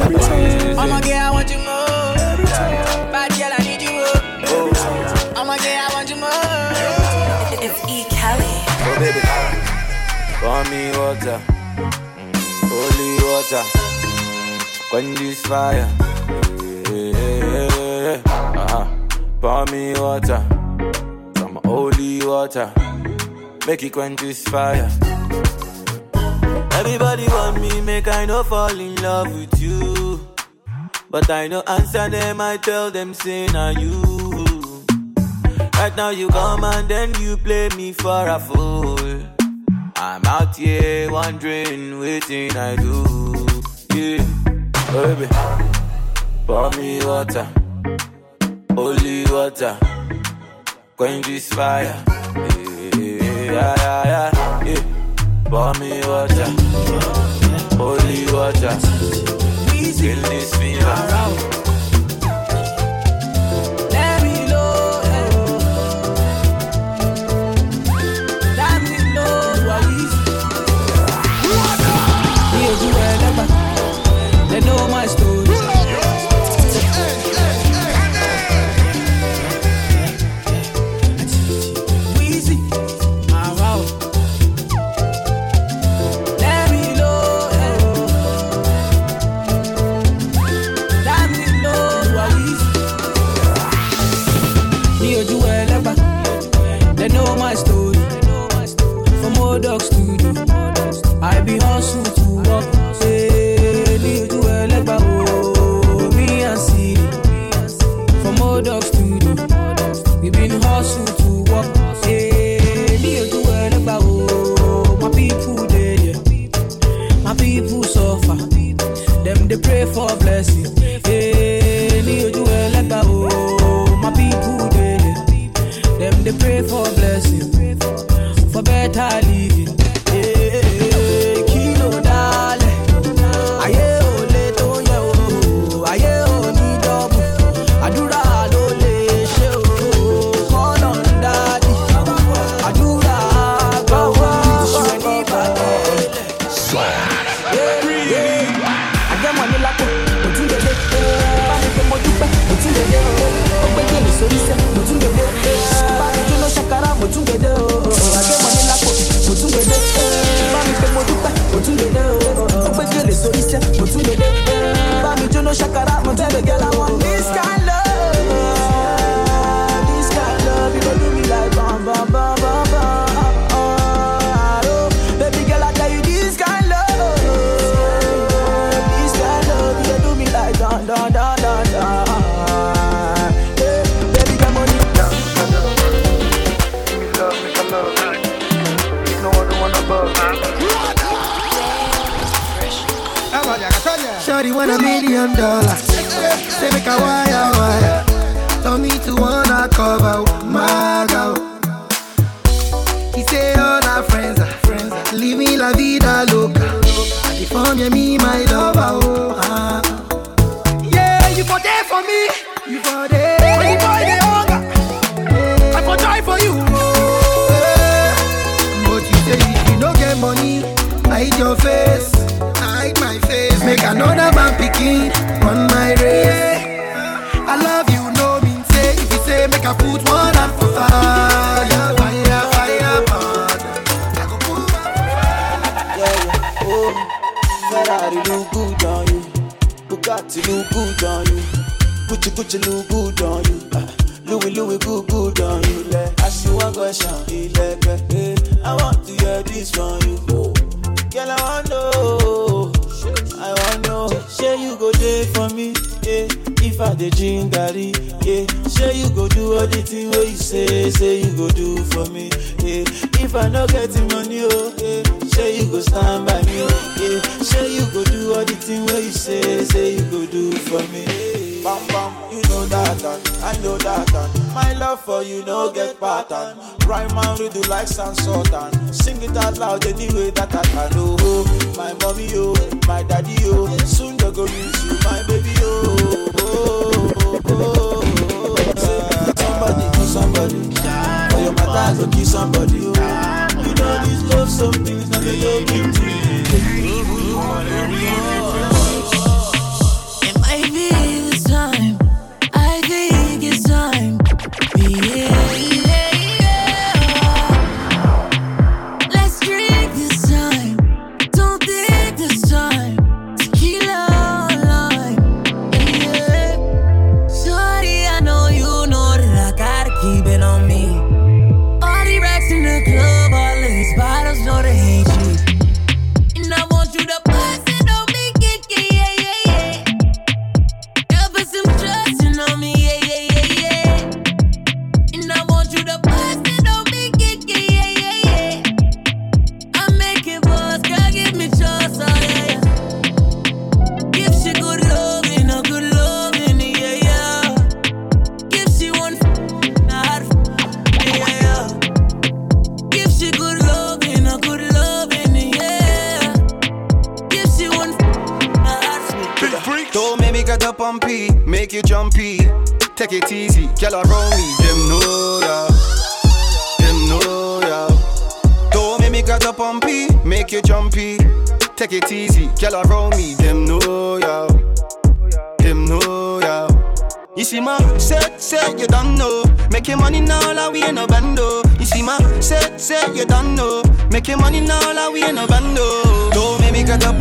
every 0.00 0.16
time, 0.18 0.78
I'm 0.78 0.90
a 0.92 1.00
girl, 1.06 1.31
pour 10.42 10.64
me 10.70 10.90
water, 10.98 11.38
holy 12.72 13.10
water, 13.26 13.64
quench 14.90 15.18
this 15.18 15.40
fire. 15.46 15.88
Uh-huh. 18.26 18.84
Pour 19.40 19.64
me 19.72 19.92
water, 19.94 20.42
some 21.36 21.60
holy 21.64 22.26
water, 22.26 22.72
make 23.66 23.82
it 23.84 23.92
quench 23.92 24.20
this 24.20 24.42
fire. 24.42 24.90
Everybody 26.72 27.26
want 27.28 27.60
me, 27.60 27.80
make 27.80 28.08
I 28.08 28.24
no 28.26 28.42
fall 28.42 28.78
in 28.78 28.96
love 28.96 29.32
with 29.32 29.60
you. 29.60 30.26
But 31.08 31.30
I 31.30 31.46
no 31.46 31.62
answer 31.68 32.08
them, 32.08 32.40
I 32.40 32.56
tell 32.56 32.90
them, 32.90 33.14
say, 33.14 33.46
now 33.46 33.70
you. 33.70 34.02
Right 35.74 35.96
now 35.96 36.10
you 36.10 36.28
come 36.28 36.64
and 36.64 36.88
then 36.88 37.14
you 37.20 37.36
play 37.36 37.68
me 37.76 37.92
for 37.92 38.28
a 38.28 38.38
fool. 38.40 39.01
I'm 40.24 40.42
out 40.42 40.56
here 40.56 41.10
wondering, 41.10 41.98
waiting 41.98 42.56
I 42.56 42.76
do. 42.76 43.04
Yeah, 43.94 44.24
baby, 44.92 45.28
pour 46.46 46.70
me 46.70 47.04
water, 47.04 47.46
holy 48.74 49.24
water, 49.26 49.76
quench 50.96 51.26
this 51.26 51.48
fire. 51.52 52.04
Yeah, 52.96 53.74
yeah, 53.74 54.02
yeah, 54.04 54.64
yeah. 54.64 54.82
Pour 55.50 55.74
me 55.80 56.00
water, 56.06 56.50
holy 57.76 58.26
water, 58.32 58.78
kill 59.68 60.22
this 60.30 60.54
fever. 60.56 61.71
Pray 126.42 126.60
for 126.62 126.82
blessing, 126.94 127.78
for 128.50 128.62
better 128.62 129.26
living. 129.28 129.71
Million 195.22 195.36
dollars. 195.36 195.82
Say 196.58 196.70
make 196.70 196.86
a 196.86 196.96
wire 196.98 197.50
wire. 197.54 198.04
Tell 198.62 198.78
me 198.78 198.90
to 199.04 199.14
wanna 199.14 199.68
cover 199.68 200.24
my 200.44 201.06
girl. 201.08 201.34
He 203.14 203.22
say 203.24 203.54
all 203.54 203.84
our 203.84 204.02
friends 204.02 204.40
are 204.40 204.46
friends. 204.66 205.12
Leave 205.12 205.38
me 205.38 205.56
la 205.56 205.72
vida 205.72 206.24
loca. 206.32 206.80
I 207.54 207.74
you 207.74 207.90
me 207.90 208.18
my 208.18 208.44
lover. 208.44 208.90
Oh, 209.02 209.34
ah. 209.38 209.82
Yeah, 210.82 211.28
you 211.36 211.44
for 211.44 211.60
there 211.60 211.84
for 211.84 212.02
me. 212.02 212.20
You 212.66 212.80
for 212.80 213.08
there. 213.08 213.58
When 213.58 213.72
you 213.72 213.78
boy 213.78 214.02
the 214.08 214.18
hunger, 214.26 214.60
I 215.76 215.82
for 215.84 215.96
die 215.96 216.22
for 216.22 216.38
you. 216.38 216.54
But 218.86 219.02
you 219.10 219.18
say 219.26 219.38
if 219.38 219.70
you 219.70 219.76
no 219.78 219.92
get 219.94 220.18
money, 220.18 220.62
hide 221.06 221.36
your 221.38 221.56
face. 221.56 222.10
Hide 222.56 222.98
my 223.00 223.18
face. 223.26 223.62
Make 223.64 223.82
another 223.82 224.30
on 225.48 225.66
my 225.72 225.94
race. 226.00 226.64
I 227.48 227.56
love 227.56 227.88
you, 227.90 228.04
no 228.18 228.40
mean. 228.40 228.62
If 228.74 229.12
you 229.12 229.18
say 229.24 229.46
make 229.46 229.64
I 229.64 229.72
put 229.74 230.02
one 230.08 230.34
hand 230.34 230.52
fire, 230.60 231.96
fire, 231.96 232.44
fire, 232.52 233.00
fire. 233.08 233.48
yeah, 235.98 236.14
yeah. 236.24 236.64
Oh, 236.64 236.90
Ferrari 237.68 238.20
look 238.28 238.50
good 238.52 238.84
on 238.84 239.06
you. 239.08 239.20
Bugatti 239.88 240.40
look 240.46 240.68
good 240.70 241.04
on 241.04 241.26
you. 241.26 241.42
Gucci 242.08 242.30
Gucci 242.36 242.58
look 242.66 242.88
good 242.88 243.22
on 243.22 243.44
you. 243.44 243.58
Uh, 243.72 243.86
Louis 244.26 244.50
Louis 244.54 244.78
good 244.78 245.06
good 245.08 245.40
on 245.40 245.62
you. 245.64 245.84
As 246.22 246.44
you 246.44 246.56
want 246.56 246.76
question, 246.76 247.14
eh, 247.28 247.50
eh, 247.58 247.98
eh. 248.10 248.36
I 248.64 248.74
want 248.74 249.06
to 249.06 249.12
hear 249.12 249.42
this 249.42 249.70
from 249.70 250.00
you. 250.02 250.18
Oh, 250.30 250.52
girl, 251.10 251.30
I 251.30 251.40
want 251.42 251.68
know. 251.70 252.61
I 253.38 253.52
want 253.52 253.86
know. 253.86 254.08
Say 254.28 254.56
you 254.62 254.76
go 254.76 254.90
there 254.92 255.24
for 255.34 255.48
me. 255.54 255.74
Yeah. 256.02 256.28
If 256.64 256.80
I 256.80 256.94
dey 256.94 257.10
drink 257.10 257.52
garri, 257.54 257.90
yeah. 258.24 258.46
Say 258.68 259.00
you 259.02 259.08
go 259.10 259.28
do 259.28 259.54
all 259.58 259.66
the 259.66 259.82
thing 259.82 260.10
where 260.10 260.24
you 260.24 260.36
say, 260.36 260.90
say 260.90 261.22
you 261.22 261.32
go 261.36 261.48
do 261.50 261.82
for 261.92 262.06
me. 262.10 262.30
Yeah. 262.62 262.84
If 263.22 263.34
I 263.34 263.48
no 263.48 263.66
get 263.66 263.90
the 263.90 264.02
money, 264.14 264.40
oh, 264.42 264.72
yeah. 264.78 265.02
Say 265.28 265.58
you 265.60 265.70
go 265.70 265.80
stand 265.80 266.26
by 266.26 266.40
me, 266.42 266.58
yeah. 266.58 267.20
Say 267.42 267.74
you 267.74 267.86
go 267.92 268.04
do 268.04 268.34
all 268.34 268.44
the 268.44 268.54
thing 268.54 268.86
where 268.86 269.00
you 269.00 269.10
say, 269.10 269.64
say 269.64 269.94
you 269.96 270.02
go 270.10 270.24
do 270.26 270.52
for 270.52 270.82
me. 270.92 271.51
Bam 271.62 271.86
bam, 271.86 272.12
you 272.32 272.42
know 272.48 272.66
that 272.66 273.04
and 273.04 273.28
I 273.44 273.56
know 273.62 273.78
that 273.78 274.12
and 274.12 274.52
my 274.52 274.72
love 274.72 275.00
for 275.04 275.22
you 275.22 275.44
no 275.44 275.70
get 275.72 276.00
pattern. 276.00 276.58
Rhyme 276.88 277.10
and 277.10 277.38
redo 277.38 277.68
like 277.68 277.86
San 277.86 278.16
Sultan. 278.16 278.92
Sing 278.92 279.22
it 279.22 279.36
out 279.36 279.58
loud 279.58 279.86
anyway 279.86 280.32
that 280.32 280.52
I 280.52 280.62
can. 280.62 280.90
Oh, 280.96 281.44
my 281.76 281.92
mommy, 282.02 282.28
oh, 282.34 282.56
my 282.88 283.04
daddy, 283.04 283.36
oh. 283.42 283.68
Soon 283.86 284.16
they 284.16 284.32
go 284.32 284.44
use 284.44 284.84
you, 284.84 284.98
my 285.04 285.22
baby, 285.28 285.54
oh. 285.58 286.32
oh, 286.40 287.12
oh, 287.16 287.40
oh, 287.46 288.02
oh. 288.76 289.32
Somebody 289.36 290.02
somebody. 290.04 290.74
For 291.30 291.40
your 291.42 291.52
matter, 291.52 292.04
go 292.04 292.10
kill 292.10 292.24
somebody. 292.24 292.80
Oh. 292.86 293.48
You 293.62 293.74
know 293.74 294.04
these 294.04 294.22
love 294.34 294.50
some 294.50 294.72
things 294.84 295.08
that 295.10 295.20
they 295.20 295.40
don't 295.40 295.66
give 295.68 295.94
to 295.94 296.12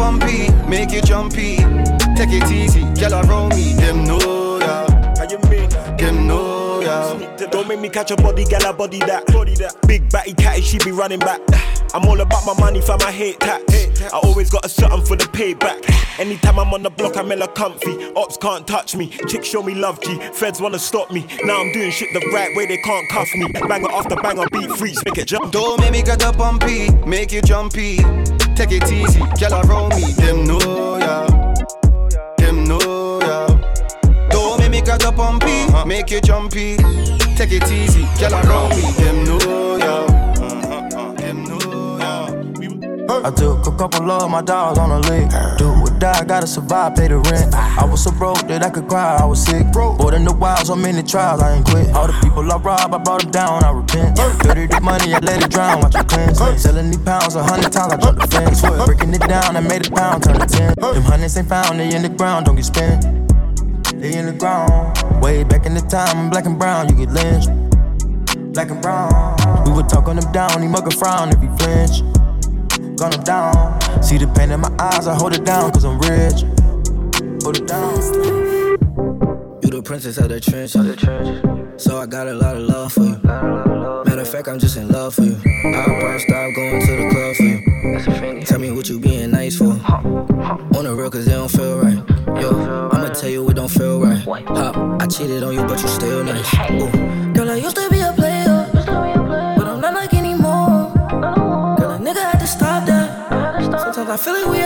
get 0.01 0.67
make 0.67 0.91
you 0.91 1.01
jumpy. 1.01 1.57
Take 2.15 2.33
it 2.33 2.51
easy, 2.51 2.81
girl 2.99 3.13
around 3.25 3.49
me, 3.49 3.73
them 3.73 4.03
know 4.03 4.59
ya. 4.59 4.87
How 5.17 5.27
you 5.29 5.37
mean? 5.49 5.69
Them 5.97 6.27
know 6.27 6.81
ya. 6.81 7.13
Don't 7.47 7.67
make 7.67 7.79
me 7.79 7.89
catch 7.89 8.11
a 8.11 8.15
body, 8.15 8.45
gal, 8.45 8.65
a 8.69 8.73
body 8.73 8.99
that. 8.99 9.27
Body 9.27 9.55
that. 9.55 9.75
Big 9.87 10.09
batty 10.09 10.33
catty, 10.33 10.61
she 10.61 10.77
be 10.79 10.91
running 10.91 11.19
back. 11.19 11.39
I'm 11.93 12.05
all 12.05 12.19
about 12.19 12.45
my 12.45 12.53
money, 12.59 12.81
fam, 12.81 12.99
I 13.01 13.11
hate 13.11 13.39
tax. 13.39 13.63
I 14.01 14.19
always 14.23 14.49
got 14.49 14.65
a 14.65 14.69
something 14.69 15.05
for 15.05 15.15
the 15.15 15.25
payback. 15.25 15.87
Anytime 16.19 16.59
I'm 16.59 16.73
on 16.73 16.83
the 16.83 16.89
block, 16.89 17.17
I'm 17.17 17.29
hella 17.29 17.47
comfy. 17.47 18.11
Ops 18.15 18.37
can't 18.37 18.67
touch 18.67 18.95
me. 18.95 19.09
Chicks 19.27 19.47
show 19.47 19.61
me 19.63 19.75
love, 19.75 20.01
G. 20.01 20.17
Feds 20.33 20.61
wanna 20.61 20.79
stop 20.79 21.11
me. 21.11 21.27
Now 21.43 21.61
I'm 21.61 21.71
doing 21.73 21.91
shit 21.91 22.09
the 22.13 22.25
right 22.33 22.55
way, 22.55 22.65
they 22.65 22.77
can't 22.77 23.09
cuff 23.09 23.29
me. 23.35 23.47
Banger 23.67 23.91
after 23.91 24.15
banger, 24.15 24.45
beat 24.51 24.71
freaks, 24.71 25.03
make 25.05 25.17
it 25.17 25.27
jump. 25.27 25.51
Don't 25.51 25.79
make 25.79 25.91
me 25.91 26.01
get 26.01 26.23
up 26.23 26.37
pumpy, 26.37 26.89
make 27.05 27.31
you 27.31 27.41
jumpy. 27.41 27.99
Take 28.55 28.71
it 28.73 28.91
easy, 28.91 29.19
girl 29.39 29.61
around 29.65 29.95
me, 29.95 30.11
them 30.13 30.43
know 30.45 30.97
ya. 30.97 31.25
Them 32.37 32.63
know 32.65 33.19
ya. 33.21 33.47
Don't 34.29 34.59
make 34.59 34.71
me 34.71 34.81
get 34.81 35.03
up 35.05 35.15
pumpy, 35.15 35.65
uh-huh. 35.69 35.85
make 35.85 36.11
you 36.11 36.21
jumpy. 36.21 36.77
Take 37.35 37.53
it 37.53 37.71
easy, 37.71 38.05
girl 38.19 38.35
around 38.35 38.69
me, 38.75 38.91
them 39.01 39.23
know 39.25 39.77
ya. 39.77 40.20
I 43.12 43.30
took 43.30 43.67
a 43.67 43.71
couple 43.76 44.10
of 44.10 44.32
my 44.32 44.41
dogs 44.41 44.80
on 44.80 44.89
a 44.89 45.00
lick. 45.00 45.30
Do 45.58 45.67
or 45.67 46.00
die, 46.00 46.24
gotta 46.24 46.47
survive, 46.47 46.95
pay 46.95 47.10
the 47.10 47.17
rent. 47.17 47.54
I 47.54 47.84
was 47.84 48.04
so 48.04 48.12
broke 48.12 48.47
that 48.47 48.63
I 48.63 48.69
could 48.69 48.88
cry, 48.88 49.17
I 49.19 49.26
was 49.26 49.43
sick. 49.43 49.67
More 49.76 50.15
in 50.15 50.24
the 50.24 50.34
wild, 50.34 50.65
so 50.65 50.78
many 50.78 51.04
trials, 51.04 51.41
I 51.41 51.56
ain't 51.58 51.65
quit. 51.65 51.89
All 51.93 52.08
the 52.08 52.13
people 52.24 52.50
I 52.50 52.56
robbed, 52.56 52.93
I 52.93 52.97
brought 53.00 53.21
them 53.21 53.32
down, 53.32 53.63
I 53.65 53.71
repent. 53.71 54.15
Dirty 54.15 54.67
the 54.67 54.80
money, 54.80 55.13
I 55.13 55.19
let 55.19 55.43
it 55.43 55.52
drown, 55.52 55.82
watch 55.82 55.95
it 55.95 56.08
cleanse. 56.08 56.39
Selling 56.62 56.88
these 56.88 57.04
pounds 57.04 57.36
a 57.36 57.43
hundred 57.43 57.74
times, 57.74 57.93
I 57.93 57.97
jumped 57.97 58.21
the 58.21 58.28
fence. 58.28 58.62
Breaking 58.86 59.13
it 59.13 59.28
down, 59.28 59.58
I 59.58 59.60
made 59.60 59.88
a 59.88 59.91
pound, 59.91 60.24
turn 60.24 60.39
to 60.39 60.47
ten. 60.47 60.74
Them 60.80 61.04
hundreds 61.04 61.36
ain't 61.36 61.50
found, 61.50 61.80
they 61.80 61.93
in 61.93 62.04
the 62.04 62.10
ground, 62.10 62.45
don't 62.45 62.56
get 62.56 62.65
spent. 62.65 63.04
They 64.00 64.15
in 64.15 64.26
the 64.26 64.34
ground. 64.34 64.95
Way 65.21 65.43
back 65.43 65.65
in 65.65 65.74
the 65.74 65.82
time, 65.82 66.15
I'm 66.17 66.30
black 66.30 66.45
and 66.45 66.58
brown, 66.58 66.88
you 66.88 66.95
get 66.95 67.12
lynched. 67.12 67.52
Black 68.54 68.71
and 68.71 68.82
brown. 68.82 69.36
We 69.65 69.74
would 69.74 69.89
talk 69.89 70.08
on 70.08 70.15
them 70.15 70.32
down, 70.32 70.62
he 70.62 70.67
mug 70.69 70.88
a 70.88 70.91
frown 70.95 71.30
if 71.30 71.41
he 71.41 71.47
flinch 71.60 72.20
gun 73.01 73.13
him 73.13 73.23
down. 73.23 74.03
See 74.03 74.19
the 74.19 74.27
pain 74.27 74.51
in 74.51 74.59
my 74.59 74.71
eyes, 74.77 75.07
I 75.07 75.15
hold 75.15 75.33
it 75.33 75.43
down, 75.43 75.71
cause 75.71 75.85
I'm 75.85 75.97
rich. 76.01 76.41
Hold 77.41 77.57
it 77.57 77.65
down. 77.65 77.95
You 79.63 79.69
the 79.71 79.81
princess 79.83 80.19
of 80.19 80.29
the 80.29 80.39
trench. 80.39 80.73
So 81.81 81.97
I 81.97 82.05
got 82.05 82.27
a 82.27 82.35
lot 82.35 82.55
of 82.55 82.61
love 82.61 82.93
for 82.93 83.01
you. 83.01 83.19
Matter 84.05 84.21
of 84.21 84.29
fact, 84.29 84.47
I'm 84.47 84.59
just 84.59 84.77
in 84.77 84.87
love 84.89 85.15
for 85.15 85.23
you. 85.23 85.35
I'll 85.65 85.99
probably 85.99 86.19
stop 86.19 86.53
going 86.55 86.85
to 86.85 86.95
the 86.95 87.09
club 87.09 87.35
for 87.37 88.37
you. 88.37 88.41
Tell 88.45 88.59
me 88.59 88.69
what 88.71 88.87
you 88.87 88.99
being 88.99 89.31
nice 89.31 89.57
for. 89.57 89.73
On 90.77 90.83
the 90.83 90.93
real, 90.95 91.09
cause 91.09 91.27
it 91.27 91.31
don't 91.31 91.49
feel 91.49 91.79
right. 91.79 92.03
Yo, 92.39 92.89
I'ma 92.91 93.09
tell 93.09 93.29
you 93.29 93.49
it 93.49 93.55
don't 93.55 93.67
feel 93.67 93.99
right. 93.99 94.21
Hop, 94.45 95.01
I 95.01 95.07
cheated 95.07 95.41
on 95.41 95.55
you, 95.55 95.63
but 95.63 95.81
you 95.81 95.87
still 95.87 96.23
nice. 96.23 96.53
Ooh. 96.69 97.00
Feel 104.21 104.34
like 104.34 104.45
we 104.51 104.61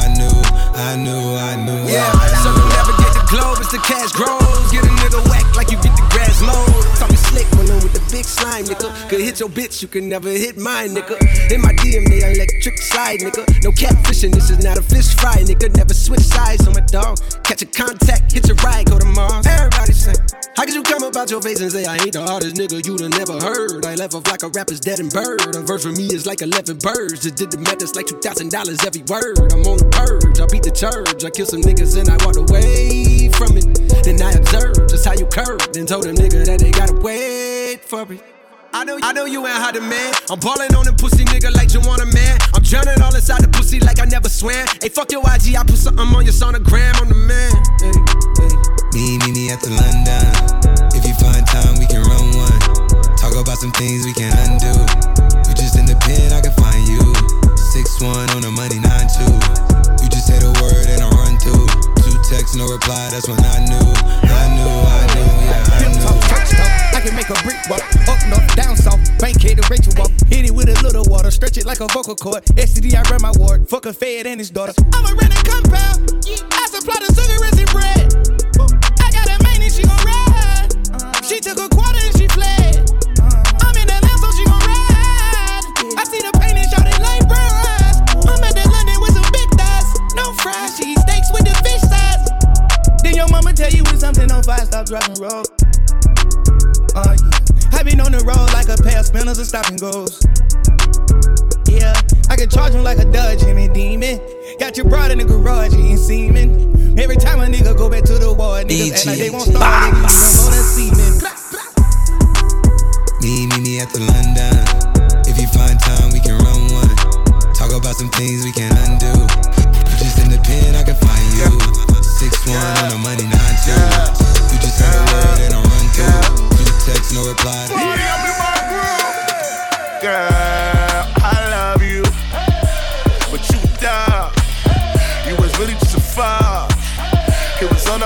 I 0.00 0.08
knew, 0.08 0.32
I 0.74 0.96
knew, 0.96 1.36
I 1.36 1.56
knew. 1.56 1.84
Yeah, 1.86 2.10
I 2.14 2.28
so 2.42 2.50
knew. 2.50 2.62
you 2.62 2.68
never 2.72 2.92
get 3.02 3.12
the 3.12 3.19
globe 3.30 3.62
as 3.62 3.70
the 3.70 3.78
cash 3.78 4.10
grows. 4.12 4.42
Get 4.74 4.82
a 4.82 4.92
nigga 4.98 5.22
whack 5.30 5.46
like 5.54 5.70
you 5.70 5.78
get 5.78 5.94
the 5.94 6.06
grass 6.10 6.42
mowed. 6.42 6.66
Talking 6.98 7.16
slick 7.30 7.46
when 7.54 7.70
I'm 7.70 7.80
with 7.80 7.94
the 7.94 8.02
big 8.10 8.26
slime, 8.26 8.66
nigga. 8.66 8.90
Could 9.08 9.22
hit 9.22 9.38
your 9.38 9.48
bitch, 9.48 9.80
you 9.80 9.88
can 9.88 10.08
never 10.08 10.28
hit 10.28 10.58
mine, 10.58 10.90
nigga. 10.90 11.16
In 11.50 11.62
my 11.62 11.72
DM, 11.78 12.10
they 12.10 12.26
electric 12.26 12.76
slide, 12.78 13.20
nigga. 13.20 13.46
No 13.62 13.70
catfishing, 13.70 14.34
this 14.34 14.50
is 14.50 14.62
not 14.62 14.76
a 14.76 14.82
fish 14.82 15.14
fry, 15.14 15.38
nigga. 15.46 15.70
Never 15.76 15.94
switch 15.94 16.26
sides 16.26 16.66
on 16.66 16.74
my 16.74 16.84
dog. 16.90 17.18
Catch 17.46 17.62
a 17.62 17.66
contact, 17.66 18.32
hit 18.32 18.46
your 18.46 18.58
ride, 18.66 18.90
go 18.90 18.98
to 18.98 19.06
Mars. 19.06 19.46
Everybody 19.46 19.92
say, 19.94 20.14
How 20.56 20.66
could 20.66 20.74
you 20.74 20.82
come 20.82 21.04
about 21.04 21.30
your 21.30 21.40
face 21.40 21.60
and 21.62 21.70
say 21.70 21.86
I 21.86 21.96
ain't 22.02 22.12
the 22.12 22.26
hardest 22.26 22.56
nigga 22.56 22.84
you'd 22.84 23.00
have 23.00 23.14
never 23.14 23.38
heard? 23.38 23.86
I 23.86 23.94
left 23.94 24.14
off 24.14 24.26
like 24.26 24.42
a 24.42 24.48
rapper's 24.50 24.80
dead 24.80 24.98
and 24.98 25.10
bird. 25.10 25.54
A 25.54 25.62
verse 25.62 25.86
for 25.86 25.94
me 25.94 26.10
is 26.10 26.26
like 26.26 26.42
11 26.42 26.78
birds. 26.82 27.22
Just 27.22 27.36
did 27.36 27.50
the 27.52 27.58
math, 27.58 27.78
it's 27.80 27.94
like 27.94 28.06
$2,000 28.06 28.50
every 28.86 29.02
word. 29.06 29.38
I'm 29.54 29.62
on 29.70 29.78
the 29.78 29.88
purge, 29.94 30.40
I 30.42 30.46
beat 30.50 30.66
the 30.66 30.74
church. 30.74 31.22
I 31.22 31.30
kill 31.30 31.46
some 31.46 31.62
niggas 31.62 31.94
and 31.94 32.10
I 32.10 32.18
walked 32.26 32.42
away 32.42 33.19
from 33.28 33.56
it. 33.56 33.68
Then 34.04 34.22
I 34.22 34.32
observed 34.32 34.88
just 34.88 35.04
how 35.04 35.12
you 35.12 35.26
curved 35.26 35.76
and 35.76 35.86
told 35.86 36.06
a 36.06 36.12
nigga 36.12 36.46
that 36.46 36.60
they 36.60 36.70
gotta 36.70 36.94
wait 36.94 37.84
for 37.84 38.08
it. 38.12 38.24
I 38.72 38.84
know, 38.84 38.98
I 39.02 39.12
know 39.12 39.26
you 39.26 39.44
ain't 39.46 39.58
hot 39.58 39.74
man. 39.82 40.14
I'm 40.30 40.38
ballin' 40.38 40.72
on 40.78 40.86
them 40.86 40.94
pussy 40.96 41.24
nigga 41.26 41.52
like 41.52 41.74
you 41.74 41.80
want 41.82 42.00
a 42.00 42.06
man. 42.06 42.38
I'm 42.54 42.62
drowning 42.62 43.02
all 43.02 43.12
inside 43.12 43.42
the 43.42 43.48
pussy 43.48 43.80
like 43.80 44.00
I 44.00 44.06
never 44.06 44.28
swam. 44.28 44.64
Hey, 44.80 44.88
fuck 44.88 45.10
your 45.10 45.26
IG, 45.26 45.58
I 45.58 45.66
put 45.66 45.76
something 45.76 46.06
on 46.06 46.24
your 46.24 46.32
sonogram. 46.32 46.94
I'm 47.02 47.10
the 47.10 47.18
man. 47.18 47.50
Me, 48.94 49.18
me, 49.26 49.28
me 49.34 49.50
at 49.50 49.60
the 49.60 49.74
London. 49.74 50.22
If 50.94 51.02
you 51.02 51.14
find 51.18 51.42
time, 51.50 51.82
we 51.82 51.90
can 51.90 52.06
run 52.06 52.30
one. 52.30 52.60
Talk 53.18 53.34
about 53.34 53.58
some 53.58 53.74
things 53.74 54.06
we 54.06 54.14
can 54.14 54.30
undo. 54.48 54.70
You 55.50 55.52
just 55.58 55.74
in 55.74 55.84
the 55.84 55.98
pen, 56.06 56.30
I 56.30 56.40
can 56.40 56.54
find 56.54 56.86
you. 56.86 57.02
Six 57.74 58.00
one 58.00 58.30
on 58.38 58.42
the 58.46 58.54
money, 58.54 58.78
nine 58.78 59.10
two. 59.10 59.34
You 59.98 60.08
just 60.08 60.30
say 60.30 60.38
the 60.38 60.54
word 60.62 60.86
and 60.94 61.02
I 61.02 61.04
run 61.04 61.09
through. 61.09 61.09
Two 62.40 62.46
texts, 62.46 62.56
no 62.56 62.66
reply. 62.72 63.10
That's 63.10 63.28
when 63.28 63.38
I 63.38 63.58
knew, 63.68 63.76
I 63.76 64.48
knew, 64.56 64.64
I 64.64 65.04
knew, 65.12 65.28
yeah, 65.44 65.64
I 65.76 65.92
knew. 65.92 66.96
I 66.96 67.00
can 67.04 67.14
make 67.14 67.28
a 67.28 67.36
brick 67.42 67.58
walk, 67.68 67.82
up 68.08 68.20
north, 68.28 68.56
down 68.56 68.76
south, 68.76 69.00
Bankhead 69.18 69.60
to 69.60 69.68
Rachel 69.68 69.92
walk, 69.96 70.10
hit 70.26 70.46
it 70.46 70.50
with 70.50 70.68
a 70.68 70.82
little 70.82 71.04
water, 71.04 71.30
stretch 71.30 71.58
it 71.58 71.66
like 71.66 71.80
a 71.80 71.86
vocal 71.88 72.14
cord. 72.14 72.44
STD, 72.44 72.94
I 72.94 73.02
run 73.10 73.20
my 73.20 73.32
ward, 73.36 73.68
fuck 73.68 73.84
a 73.86 73.92
fed 73.92 74.26
and 74.26 74.40
his 74.40 74.48
daughter. 74.48 74.72
I'm 74.94 75.04
a 75.04 75.14
rented 75.20 75.44
compound, 75.44 76.12
I 76.50 76.66
supply 76.72 76.96
the 77.04 77.12
sugar 77.12 77.44
and 77.44 77.60
bread. 77.76 78.08
I 79.00 79.10
got 79.12 79.28
a 79.28 79.44
main 79.44 79.60
and 79.60 79.72
she 79.72 79.82
gon' 79.82 80.00
ride. 80.04 81.24
She 81.24 81.40
took 81.40 81.58
a 81.58 81.69
spinners 99.44 99.54
are 99.54 99.62
stopping 99.62 99.76
goes. 99.78 100.20
Yeah, 101.68 101.94
I 102.28 102.36
can 102.36 102.48
charge 102.48 102.72
him 102.74 102.82
like 102.82 102.98
a 102.98 103.04
Dodge 103.04 103.42
and 103.42 103.58
a 103.58 103.72
demon. 103.72 104.20
Got 104.58 104.76
your 104.76 104.86
broad 104.88 105.10
in 105.10 105.18
the 105.18 105.24
garage 105.24 105.74
eating 105.74 105.96
semen. 105.96 106.98
Every 106.98 107.16
time 107.16 107.40
a 107.40 107.46
nigga 107.46 107.76
go 107.76 107.88
back 107.88 108.04
to 108.04 108.18
the 108.18 108.32
war, 108.32 108.62
niggas 108.62 108.92
act 108.92 109.06
like 109.06 109.18
they 109.18 109.30
won't 109.30 109.48
start. 109.48 109.94
Niggas 109.94 110.44
on 110.44 110.52
the 110.52 110.62
semen. 110.62 111.12
Me, 113.22 113.46
me, 113.46 113.60
me 113.60 113.80
at 113.80 113.88
the 113.92 114.00
London. 114.00 114.56
If 115.28 115.40
you 115.40 115.48
find 115.48 115.78
time, 115.78 116.10
we 116.12 116.20
can 116.20 116.36
run 116.36 116.60
one. 116.72 116.90
Talk 117.54 117.72
about 117.72 117.96
some 117.96 118.10
things 118.10 118.44
we 118.44 118.52
can 118.52 118.72
undo. 118.88 119.12
You 119.12 119.94
just 120.00 120.18
in 120.20 120.28
the 120.28 120.40
pen, 120.44 120.76
I 120.76 120.82
can 120.84 120.96
find 120.96 121.28
you. 121.36 121.48
Six 122.02 122.36
one 122.44 122.56
on 122.84 122.88
the 122.92 123.00
money, 123.00 123.24
nine 123.24 123.56
two. 123.64 123.72
You 124.52 124.58
just 124.60 124.76
say 124.76 124.90
the 124.90 125.04
word 125.12 125.40
and 125.48 125.54
I 125.54 125.60
run 125.64 125.86
through. 125.96 126.60
You 126.60 126.64
text, 126.84 127.14
no 127.14 127.24
reply. 127.28 128.29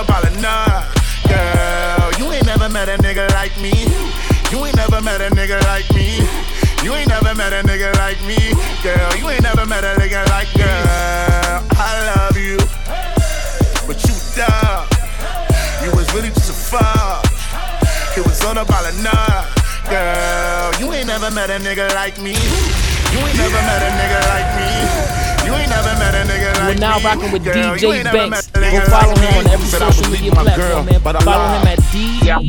About 0.04 0.24
a. 0.28 0.34
Girl, 1.28 2.12
you 2.18 2.30
ain't 2.32 2.44
never 2.44 2.68
met 2.68 2.88
a 2.88 2.96
nigga 2.98 3.30
like 3.32 3.56
me. 3.60 3.72
You 4.52 4.64
ain't 4.66 4.76
never 4.76 5.00
met 5.00 5.20
a 5.20 5.30
nigga 5.30 5.62
like 5.64 5.88
me. 5.94 6.20
You 6.84 6.92
ain't 6.94 7.08
never 7.08 7.34
met 7.34 7.52
a 7.52 7.62
nigga 7.66 7.96
like 7.96 8.20
me. 8.26 8.36
Girl, 8.82 9.16
you 9.16 9.30
ain't 9.30 9.42
never 9.42 9.64
met 9.64 9.84
a 9.84 9.96
nigga 9.96 10.20
like 10.28 10.52
girl. 10.52 11.64
I 11.72 11.90
love 12.12 12.36
you, 12.36 12.58
but 13.86 13.96
you 14.04 14.14
dumb. 14.36 14.84
You 15.82 15.96
was 15.96 16.12
really 16.12 16.28
just 16.28 16.50
a 16.50 16.76
fuck. 16.76 17.24
It 18.16 18.26
was 18.26 18.44
on 18.44 18.58
about 18.58 18.84
nine. 19.00 19.44
Girl, 19.88 20.72
you 20.80 20.92
ain't 20.92 21.06
never 21.06 21.30
met 21.30 21.48
a 21.48 21.58
nigga 21.58 21.88
like 21.94 22.20
me. 22.20 22.32
You 22.32 23.20
ain't 23.24 23.38
never 23.38 23.60
met 23.64 23.80
a 23.80 23.90
nigga 23.96 24.20
like 24.28 24.48
me. 24.60 25.33
You 25.54 25.60
ain't 25.60 25.70
never 25.70 25.94
met 25.98 26.14
a 26.14 26.26
nigga 26.26 26.50
like 26.58 26.74
We're 26.74 26.80
now 26.80 26.98
rocking 27.00 27.30
with 27.30 27.44
Girl, 27.44 27.54
DJ 27.54 28.02
Banks. 28.04 28.48
Go 28.50 28.80
follow 28.90 29.14
him 29.14 29.34
on 29.38 29.46
every 29.52 29.66
Said 29.66 29.82
I 29.82 29.86
was 29.86 29.96
social 29.96 30.10
media 30.12 30.32
platform, 30.32 30.68
girl, 30.68 30.82
man. 30.82 31.00
Follow 31.22 31.46
him 31.58 31.66
at 31.68 31.78
DJBVNKS. 31.94 32.44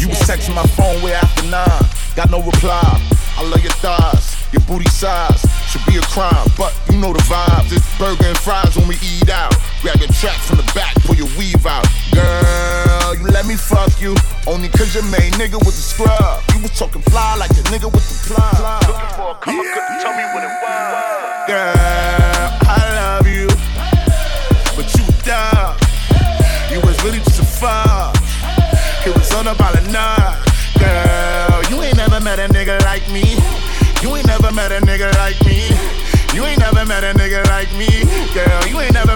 You 0.00 0.08
was 0.08 0.20
texting 0.22 0.54
my 0.54 0.66
phone 0.78 1.02
way 1.02 1.14
after 1.14 1.42
nine. 1.50 1.82
Got 2.14 2.30
no 2.30 2.40
reply. 2.42 3.00
I 3.36 3.42
love 3.42 3.62
your 3.62 3.72
thighs, 3.82 4.36
your 4.52 4.62
booty 4.62 4.88
size. 4.90 5.40
Should 5.70 5.84
be 5.86 5.96
a 5.96 6.02
crime, 6.02 6.48
but 6.58 6.76
you 6.89 6.89
know 7.00 7.12
the 7.12 7.24
vibes. 7.24 7.72
It's 7.72 7.88
burger 7.98 8.28
and 8.28 8.36
fries 8.36 8.76
when 8.76 8.86
we 8.86 8.96
eat 9.00 9.30
out. 9.30 9.56
Grab 9.80 9.96
your 9.98 10.12
track 10.12 10.36
from 10.44 10.58
the 10.58 10.68
back, 10.76 10.94
pull 11.08 11.16
your 11.16 11.32
weave 11.40 11.64
out. 11.64 11.88
Girl, 12.12 13.16
you 13.16 13.26
let 13.32 13.46
me 13.46 13.56
fuck 13.56 13.90
you. 14.00 14.14
Only 14.46 14.68
cause 14.68 14.94
your 14.94 15.04
main 15.08 15.32
nigga 15.40 15.56
was 15.64 15.76
a 15.80 15.82
scrub. 15.82 16.44
You 16.52 16.60
was 16.60 16.76
talking 16.78 17.00
fly 17.08 17.36
like 17.36 17.50
the 17.56 17.64
nigga 17.72 17.88
with 17.88 18.04
the 18.04 18.16
plug. 18.28 18.84
Looking 18.84 19.12
for 19.16 19.32
a 19.32 19.36
cover, 19.40 19.64
couldn't 19.72 19.98
tell 20.04 20.12
me 20.12 20.24
what 20.36 20.44
it 20.44 20.52
was. 20.60 21.48
Girl, 21.48 22.44
I 22.68 22.80
love 23.00 23.26
you, 23.26 23.48
but 24.76 24.86
you 24.92 25.04
dumb. 25.24 25.80
You 26.68 26.80
was 26.84 27.02
really 27.02 27.20
just 27.24 27.40
a 27.40 27.44
fuck. 27.48 28.14
It 29.06 29.16
was 29.16 29.32
on 29.32 29.48
about 29.48 29.74
a 29.74 29.82
nine. 29.88 30.36
Girl, 30.76 31.64
you 31.72 31.82
ain't 31.82 31.96
never 31.96 32.20
met 32.20 32.38
a 32.38 32.46
nigga 32.52 32.76
like 32.84 33.08
me. 33.10 33.24
You 34.02 34.16
ain't 34.16 34.26
never 34.26 34.52
met 34.52 34.70
a 34.72 34.80
nigga 34.84 35.12
like 35.16 35.40
me. 35.44 35.49
You 36.34 36.44
ain't 36.44 36.60
never 36.60 36.84
met 36.86 37.02
a 37.02 37.12
nigga 37.18 37.44
like 37.46 37.70
me. 37.74 37.88
Girl, 38.32 38.66
you 38.68 38.80
ain't 38.80 38.94
never. 38.94 39.14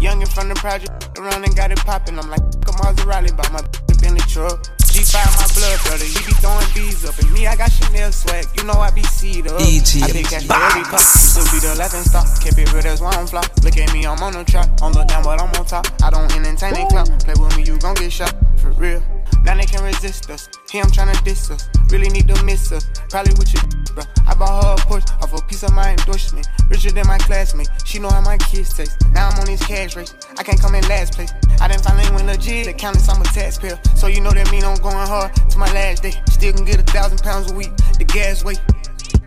Young 0.00 0.22
and 0.22 0.30
from 0.30 0.48
the 0.48 0.54
project, 0.54 1.18
around 1.18 1.44
and 1.44 1.54
got 1.54 1.70
it 1.70 1.78
poppin'. 1.78 2.18
I'm 2.18 2.30
like, 2.30 2.40
a 2.40 2.72
Maserati, 2.80 3.36
by 3.36 3.48
my 3.52 3.60
in 4.06 4.14
the 4.16 4.24
truck. 4.26 4.64
G5 4.90 5.14
my 5.38 5.46
blood 5.54 5.78
brother, 5.86 6.04
he 6.04 6.18
be 6.26 6.34
throwing 6.42 6.66
bees 6.74 7.04
up. 7.04 7.18
And 7.18 7.30
me, 7.32 7.46
I 7.46 7.54
got 7.54 7.70
Chanel 7.70 8.10
swag, 8.12 8.46
you 8.56 8.64
know 8.64 8.74
I 8.74 8.90
be 8.90 9.02
seed 9.04 9.46
up. 9.46 9.60
E.T. 9.60 10.02
I 10.02 10.12
been 10.12 10.24
catch 10.24 10.44
for 10.44 10.56
every 10.56 10.82
cup, 10.82 10.98
used 10.98 11.36
to 11.38 11.42
be 11.52 11.60
the 11.62 11.74
left 11.78 11.94
and 11.94 12.04
stop. 12.04 12.26
Kept 12.42 12.58
it 12.58 12.72
real, 12.72 12.82
that's 12.82 13.00
why 13.00 13.12
I'm 13.12 13.26
flop. 13.26 13.46
Look 13.62 13.76
at 13.76 13.92
me, 13.92 14.06
I'm 14.06 14.20
on 14.22 14.32
the 14.32 14.44
track. 14.44 14.68
On 14.82 14.92
look 14.92 15.06
down, 15.06 15.22
but 15.22 15.40
I'm 15.40 15.52
on 15.54 15.66
top. 15.66 15.86
I 16.02 16.10
don't 16.10 16.32
entertain 16.34 16.74
it 16.76 16.88
clout. 16.88 17.08
Play 17.20 17.34
with 17.38 17.56
me, 17.56 17.62
you 17.64 17.78
gon' 17.78 17.94
get 17.94 18.12
shot. 18.12 18.34
For 18.58 18.72
real. 18.72 19.02
Now 19.44 19.56
they 19.56 19.64
can't 19.64 19.82
resist 19.82 20.30
us. 20.30 20.48
Here 20.70 20.82
I'm 20.82 20.90
tryna 20.90 21.22
diss 21.24 21.50
us. 21.50 21.68
Really 21.90 22.08
need 22.08 22.28
to 22.28 22.44
miss 22.44 22.72
us. 22.72 22.86
Probably 23.08 23.32
with 23.34 23.52
your 23.52 23.62
bro. 23.94 24.04
I 24.26 24.34
bought 24.34 24.64
her 24.64 24.72
a 24.74 24.86
Porsche 24.86 25.22
off 25.22 25.32
a 25.32 25.44
piece 25.46 25.62
of 25.62 25.72
my 25.72 25.90
endorsement. 25.90 26.48
Richer 26.68 26.90
than 26.90 27.06
my 27.06 27.18
classmate. 27.18 27.68
She 27.84 27.98
know 27.98 28.10
how 28.10 28.20
my 28.20 28.38
kids 28.38 28.74
taste. 28.74 28.96
Now 29.12 29.28
I'm 29.28 29.38
on 29.40 29.46
this 29.46 29.64
cash 29.64 29.96
race. 29.96 30.14
I 30.38 30.42
can't 30.42 30.60
come 30.60 30.74
in 30.74 30.86
last 30.88 31.14
place. 31.14 31.32
I 31.60 31.68
didn't 31.68 31.82
finally 31.82 32.10
win 32.14 32.26
legit. 32.26 32.66
The 32.66 32.72
countless, 32.72 33.08
I'm 33.08 33.20
a 33.20 33.24
taxpayer. 33.24 33.78
So 33.96 34.06
you 34.06 34.20
know 34.20 34.30
that 34.30 34.50
mean 34.50 34.64
I'm 34.64 34.80
going 34.80 35.06
hard 35.06 35.34
to 35.34 35.58
my 35.58 35.72
last 35.72 36.02
day. 36.02 36.14
Still 36.30 36.52
can 36.52 36.64
get 36.64 36.80
a 36.80 36.84
thousand 36.84 37.18
pounds 37.22 37.50
a 37.50 37.54
week. 37.54 37.70
The 37.98 38.04
gas 38.04 38.44
weight. 38.44 38.60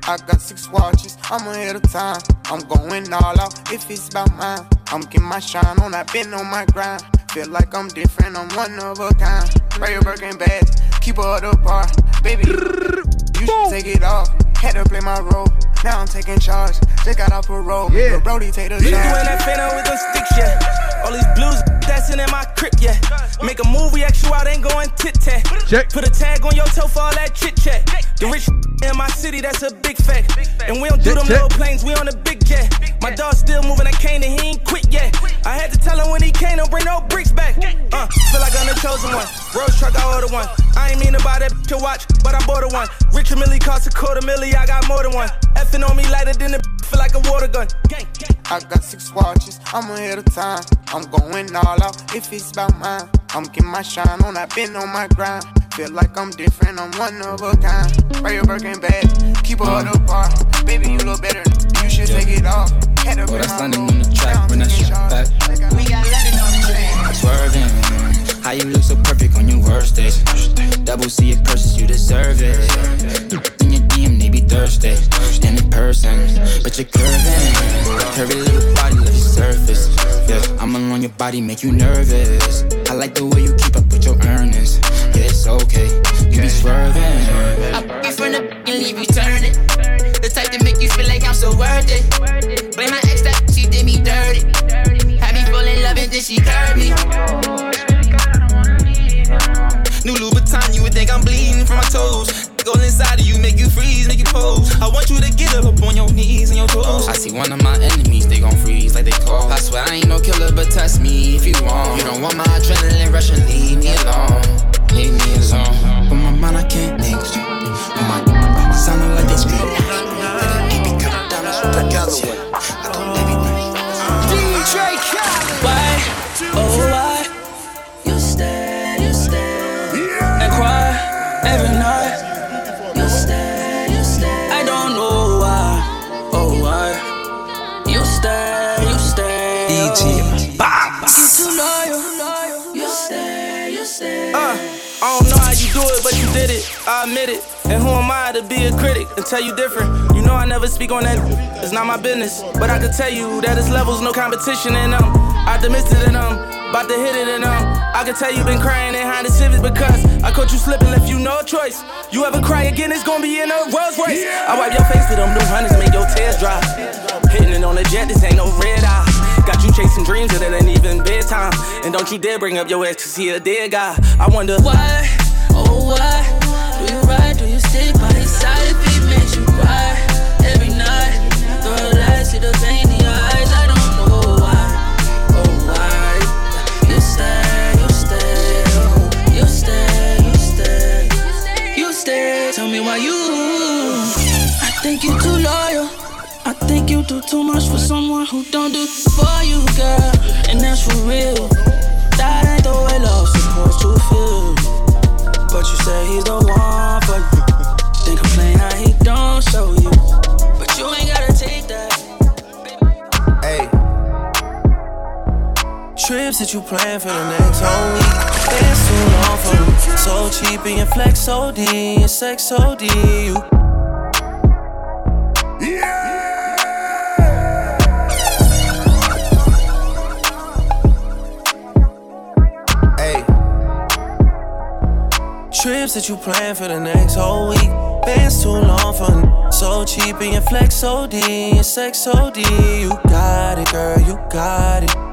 I 0.06 0.18
got 0.18 0.42
six 0.42 0.70
watches, 0.70 1.18
I'm 1.32 1.48
ahead 1.48 1.78
of 1.78 1.84
time. 1.84 2.20
I'm 2.46 2.60
going 2.68 3.14
all 3.14 3.40
out 3.40 3.72
if 3.72 3.90
it's 3.90 4.10
about 4.10 4.36
mine. 4.36 4.68
I'm 4.88 5.00
getting 5.02 5.24
my 5.24 5.40
shine 5.40 5.80
on, 5.80 5.94
I've 5.94 6.12
been 6.12 6.34
on 6.34 6.46
my 6.48 6.66
grind. 6.66 7.04
Feel 7.32 7.48
like 7.48 7.74
I'm 7.74 7.88
different, 7.88 8.36
I'm 8.36 8.50
one 8.50 8.78
of 8.80 9.00
a 9.00 9.14
kind. 9.14 9.63
Spray 9.74 9.94
your 9.94 10.02
Birkin 10.02 10.38
bag, 10.38 10.64
keep 11.02 11.18
her 11.18 11.36
at 11.38 11.42
the 11.42 11.58
bar. 11.58 11.88
Baby, 12.24 12.44
you 12.48 13.46
should 13.48 13.70
take 13.70 13.88
it 13.88 14.04
off. 14.04 14.30
Had 14.58 14.76
to 14.80 14.84
play 14.86 15.02
my 15.02 15.20
role, 15.20 15.48
now 15.84 16.00
I'm 16.00 16.08
taking 16.08 16.40
charge. 16.40 16.76
Just 17.04 17.18
got 17.18 17.32
off 17.34 17.48
parole, 17.48 17.92
yeah. 17.92 18.20
Brody 18.20 18.50
take 18.52 18.70
the 18.70 18.80
You 18.80 18.92
charge. 18.92 19.04
doing 19.12 19.26
that 19.28 19.42
fano 19.44 19.76
with 19.76 19.84
them 19.84 19.98
sticks, 19.98 20.32
yeah. 20.38 21.04
All 21.04 21.12
these 21.12 21.28
blues 21.36 21.60
dancing 21.84 22.20
in 22.20 22.30
my 22.32 22.46
crib, 22.56 22.72
yeah. 22.80 22.96
Make 23.44 23.60
a 23.60 23.68
move, 23.68 23.92
we 23.92 24.04
act 24.06 24.24
you 24.24 24.34
out, 24.34 24.48
ain't 24.48 24.64
going 24.64 24.88
tit 24.96 25.16
tat. 25.20 25.44
Put 25.92 26.08
a 26.08 26.12
tag 26.12 26.46
on 26.46 26.56
your 26.56 26.66
toe 26.68 26.88
for 26.88 27.02
all 27.02 27.14
that 27.16 27.36
chit 27.36 27.58
chat. 27.60 27.84
The 28.24 28.30
rich 28.32 28.48
in 28.48 28.96
my 28.96 29.10
city, 29.10 29.42
that's 29.42 29.64
a 29.64 29.76
big 29.84 29.98
fact. 29.98 30.32
And 30.64 30.82
we 30.82 30.88
don't 30.88 31.04
do 31.04 31.14
them 31.14 31.28
little 31.28 31.50
planes, 31.50 31.84
we 31.84 31.94
on 31.96 32.06
the 32.06 32.16
big 32.24 32.40
jet. 32.46 32.72
My 33.02 33.12
dog 33.12 33.36
still 33.36 33.62
moving, 33.64 33.86
I 33.86 33.92
came 33.92 34.24
and 34.24 34.40
he 34.40 34.56
ain't 34.56 34.64
quit 34.64 34.88
yet. 34.88 35.12
I 35.46 35.60
had 35.60 35.74
to 35.74 35.78
tell 35.78 36.00
him 36.00 36.10
when 36.10 36.24
he 36.24 36.32
came, 36.32 36.56
don't 36.56 36.72
bring 36.72 36.86
no 36.86 37.02
bricks 37.12 37.34
back. 37.34 37.58
Uh, 37.92 38.08
feel 38.32 38.40
like 38.40 38.56
I'm 38.56 38.72
the 38.72 38.80
chosen 38.80 39.12
one. 39.12 39.28
Rose 39.52 39.76
truck, 39.76 40.00
I 40.00 40.16
ordered 40.16 40.32
one. 40.32 40.48
I 40.78 40.92
ain't 40.92 41.04
mean 41.04 41.12
to 41.12 41.20
buy 41.20 41.40
that 41.40 41.52
to 41.68 41.76
watch, 41.84 42.08
but 42.24 42.34
I 42.34 42.40
bought 42.48 42.64
a 42.64 42.72
one. 42.72 42.88
Richard 43.12 43.40
Mille 43.40 43.60
cost 43.60 43.88
a 43.88 43.90
quarter 43.92 44.22
milli, 44.22 44.56
I 44.56 44.68
got 44.68 44.88
more 44.88 45.04
than 45.04 45.12
one. 45.12 45.28
Effing 45.60 45.84
on 45.84 45.98
me 45.98 46.08
lighter 46.08 46.32
than 46.32 46.52
the 46.56 46.64
feel 46.88 47.00
like 47.00 47.16
a 47.16 47.24
water 47.30 47.52
gun. 47.52 47.68
I 48.48 48.62
got 48.72 48.86
six 48.86 49.14
watches, 49.14 49.60
I'm 49.74 49.92
ahead 49.92 50.20
of 50.20 50.26
time. 50.32 50.64
I'm 50.96 51.04
going 51.12 51.54
all 51.58 51.84
out 51.84 52.16
if 52.16 52.32
it's 52.32 52.52
about 52.52 52.72
mine. 52.80 53.10
I'm 53.36 53.44
getting 53.52 53.68
my 53.68 53.82
shine 53.82 54.24
on, 54.24 54.38
I've 54.38 54.56
been 54.56 54.78
on 54.78 54.88
my 54.94 55.10
grind. 55.10 55.44
Feel 55.76 55.90
like 55.90 56.16
I'm 56.16 56.30
different, 56.30 56.80
I'm 56.80 56.92
one 57.00 57.20
of 57.24 57.42
a 57.42 57.58
kind. 57.58 57.90
Spray 58.16 58.36
your 58.36 58.46
Birkin 58.46 58.80
bag, 58.80 59.10
keep 59.44 59.58
her 59.58 59.66
at 59.66 59.92
the 59.92 59.98
bar. 60.06 60.30
Baby, 60.68 60.92
you 60.92 61.00
look 61.00 61.24
better, 61.24 61.42
you 61.82 61.90
should 61.90 62.06
take 62.06 62.28
it 62.30 62.46
off. 62.46 62.70
Had 63.02 63.18
to 63.18 63.24
Oh, 63.24 63.38
that's 63.42 63.60
landing 63.60 63.82
on 63.82 63.98
the 63.98 64.06
track, 64.14 64.48
bring 64.48 64.60
that 64.60 64.70
shit 64.70 64.92
back. 65.10 65.26
We 65.74 65.82
got 65.90 66.06
London 66.06 66.38
on 66.38 66.52
the 66.54 66.62
track. 66.70 67.16
Swerving, 67.18 68.44
how 68.44 68.52
you 68.52 68.66
look 68.70 68.84
so 68.84 68.96
perfect 68.98 69.36
on 69.36 69.50
your 69.50 69.66
worst 69.66 69.96
days. 69.96 70.22
Double 70.86 71.10
C 71.10 71.32
it 71.32 71.44
curses, 71.44 71.82
you 71.82 71.88
deserve 71.88 72.44
it. 72.44 72.54
In 73.64 73.74
your 73.74 73.82
DM, 73.90 74.20
they 74.20 74.30
be 74.30 74.42
thirsty. 74.42 74.94
And 75.42 75.58
in 75.60 75.70
person, 75.72 76.22
but 76.62 76.78
you're 76.78 76.86
curving. 76.86 77.54
Curvy 78.14 78.46
little 78.46 78.76
body, 78.76 78.96
like 79.02 79.18
surface. 79.18 79.90
Yeah, 80.30 80.62
I'm 80.62 80.76
alone, 80.76 81.02
your 81.02 81.18
body 81.18 81.42
make 81.42 81.64
you 81.64 81.72
nervous. 81.72 82.62
I 82.92 82.94
like 82.94 83.16
the 83.16 83.26
way 83.26 83.42
you 83.42 83.56
keep 83.56 83.76
up 83.76 83.90
with 83.90 84.06
your 84.06 84.22
earnings. 84.22 84.83
It's 85.34 85.48
okay, 85.48 85.90
you 86.30 86.42
be 86.44 86.48
swerving. 86.48 87.02
I 87.02 87.82
from 88.14 88.34
the 88.34 88.54
and 88.54 88.78
leave 88.78 89.00
you 89.02 89.10
turning. 89.10 89.58
The 90.22 90.30
type 90.30 90.54
to 90.54 90.64
make 90.64 90.80
you 90.80 90.88
feel 90.94 91.08
like 91.10 91.26
I'm 91.26 91.34
so 91.34 91.50
worth 91.58 91.90
it. 91.90 92.06
Blame 92.78 92.92
my 92.94 93.02
ex 93.10 93.26
that 93.26 93.42
she 93.50 93.66
did 93.66 93.84
me 93.84 93.98
dirty. 93.98 94.46
Had 95.18 95.34
me 95.34 95.42
fall 95.50 95.66
in 95.66 95.82
love 95.82 95.98
and 95.98 96.14
then 96.14 96.22
she 96.22 96.38
curved 96.38 96.78
me. 96.78 96.94
New 100.06 100.14
Louboutin, 100.22 100.70
you 100.70 100.84
would 100.86 100.94
think 100.94 101.10
I'm 101.10 101.26
bleeding 101.26 101.66
from 101.66 101.78
my 101.82 101.90
toes. 101.90 102.54
Go 102.62 102.78
inside 102.78 103.20
of 103.20 103.26
you, 103.26 103.42
make 103.42 103.58
you 103.58 103.74
freeze, 103.74 104.08
make 104.08 104.20
you 104.20 104.30
pose. 104.30 104.70
I 104.80 104.88
want 104.88 105.10
you 105.10 105.18
to 105.18 105.34
get 105.34 105.58
up 105.58 105.82
on 105.82 105.98
your 105.98 106.14
knees 106.14 106.54
and 106.54 106.62
your 106.62 106.70
toes. 106.70 107.10
I 107.10 107.18
see 107.18 107.34
one 107.34 107.52
of 107.52 107.58
my 107.64 107.74
enemies, 107.82 108.30
they 108.30 108.40
gon' 108.40 108.56
freeze 108.62 108.94
like 108.94 109.06
they 109.06 109.18
cold. 109.26 109.52
I 109.52 109.58
swear 109.58 109.82
I 109.82 109.96
ain't 109.96 110.08
no 110.08 110.22
killer, 110.22 110.54
but 110.54 110.70
test 110.70 111.02
me 111.02 111.36
if 111.36 111.44
you 111.44 111.58
want. 111.66 111.98
You 111.98 112.06
don't 112.06 112.22
want 112.22 112.38
my 112.38 112.46
adrenaline 112.54 113.12
rushing, 113.12 113.44
leave 113.50 113.82
me 113.82 113.98
alone. 114.06 114.73
Me. 114.96 115.12
But 116.10 116.16
my 116.16 116.32
mind, 116.32 116.58
I 116.58 116.64
can't 116.64 117.02
think. 117.02 117.20
But 117.20 118.06
my 118.08 118.72
sounding 118.72 119.16
like 119.16 119.28
they 119.28 119.38
scream. 119.38 120.04
DJ 122.06 122.43
I 147.04 147.06
admit 147.06 147.28
it. 147.28 147.44
And 147.68 147.84
who 147.84 147.90
am 147.92 148.08
I 148.08 148.32
to 148.32 148.40
be 148.48 148.64
a 148.64 148.72
critic 148.80 149.12
and 149.18 149.26
tell 149.26 149.44
you 149.44 149.54
different? 149.58 149.92
You 150.16 150.24
know 150.24 150.40
I 150.40 150.46
never 150.46 150.72
speak 150.72 150.90
on 150.90 151.04
that, 151.04 151.20
it's 151.60 151.74
not 151.76 151.86
my 151.86 152.00
business. 152.00 152.40
But 152.56 152.70
I 152.72 152.80
can 152.80 152.96
tell 152.96 153.12
you 153.12 153.44
that 153.44 153.60
it's 153.60 153.68
levels, 153.68 154.00
no 154.00 154.14
competition 154.14 154.72
in 154.72 154.96
them. 154.96 155.04
Optimistic 155.44 156.00
in 156.08 156.16
them, 156.16 156.40
about 156.72 156.88
to 156.88 156.96
hit 156.96 157.12
it 157.12 157.28
in 157.28 157.44
them. 157.44 157.60
I 157.92 158.08
can 158.08 158.16
tell 158.16 158.32
you 158.32 158.40
been 158.48 158.64
crying 158.64 158.96
behind 158.96 159.28
the 159.28 159.32
Civic 159.36 159.60
because 159.60 160.00
I 160.24 160.32
caught 160.32 160.56
you 160.56 160.58
slipping, 160.58 160.96
left 160.96 161.12
you 161.12 161.20
no 161.20 161.44
choice. 161.44 161.84
You 162.16 162.24
ever 162.24 162.40
cry 162.40 162.72
again, 162.72 162.90
it's 162.96 163.04
gonna 163.04 163.20
be 163.20 163.36
in 163.36 163.52
a 163.52 163.68
Rolls 163.68 164.00
Royce. 164.00 164.24
I 164.48 164.56
wipe 164.56 164.72
your 164.72 164.88
face 164.88 165.04
with 165.12 165.20
them 165.20 165.36
new 165.36 165.44
hundreds, 165.52 165.76
make 165.76 165.92
your 165.92 166.08
tears 166.16 166.40
dry. 166.40 166.56
Hitting 167.36 167.52
it 167.52 167.68
on 167.68 167.76
the 167.76 167.84
jet, 167.92 168.08
this 168.08 168.24
ain't 168.24 168.40
no 168.40 168.48
red 168.64 168.80
eye. 168.88 169.04
Got 169.44 169.60
you 169.60 169.76
chasing 169.76 170.08
dreams 170.08 170.32
and 170.32 170.40
it 170.40 170.56
ain't 170.56 170.72
even 170.72 171.04
bedtime. 171.04 171.52
And 171.84 171.92
don't 171.92 172.08
you 172.16 172.18
dare 172.18 172.40
bring 172.40 172.58
up 172.64 172.72
your 172.72 172.88
ex 172.88 173.04
to 173.04 173.10
see 173.10 173.28
a 173.36 173.42
dead 173.44 173.72
guy. 173.76 174.00
I 174.24 174.32
wonder 174.32 174.56
why, 174.64 175.04
oh 175.52 175.92
why, 175.92 176.43
plan 216.78 217.00
for 217.00 217.10
the 217.10 217.30
next 217.30 217.60
whole 217.62 217.94
week. 217.94 218.16
It's 218.66 218.82
too 218.88 219.06
long 219.14 219.38
for 219.38 219.56
you. 219.62 219.98
So 219.98 220.30
cheap 220.30 220.66
and 220.66 220.90
flex 220.90 221.28
OD 221.28 221.60
and 221.60 222.10
sex 222.10 222.52
OD. 222.52 222.82
You. 222.82 223.36
Hey. 232.98 233.24
Trips 235.52 235.94
that 235.94 236.06
you 236.10 236.18
plan 236.18 236.56
for 236.56 236.68
the 236.68 236.80
next 236.80 237.16
whole 237.16 237.50
week. 237.50 237.70
Bands 238.06 238.42
too 238.44 238.50
long 238.50 238.94
for 238.94 239.12
n- 239.12 239.52
so 239.52 239.86
cheap 239.86 240.20
and 240.22 240.44
flex 240.46 240.84
OD 240.84 241.14
and 241.14 241.66
sex 241.66 242.08
OD. 242.08 242.38
You 242.38 242.90
got 243.08 243.60
it, 243.60 243.72
girl, 243.72 244.00
you 244.00 244.16
got 244.30 244.84
it. 244.84 245.13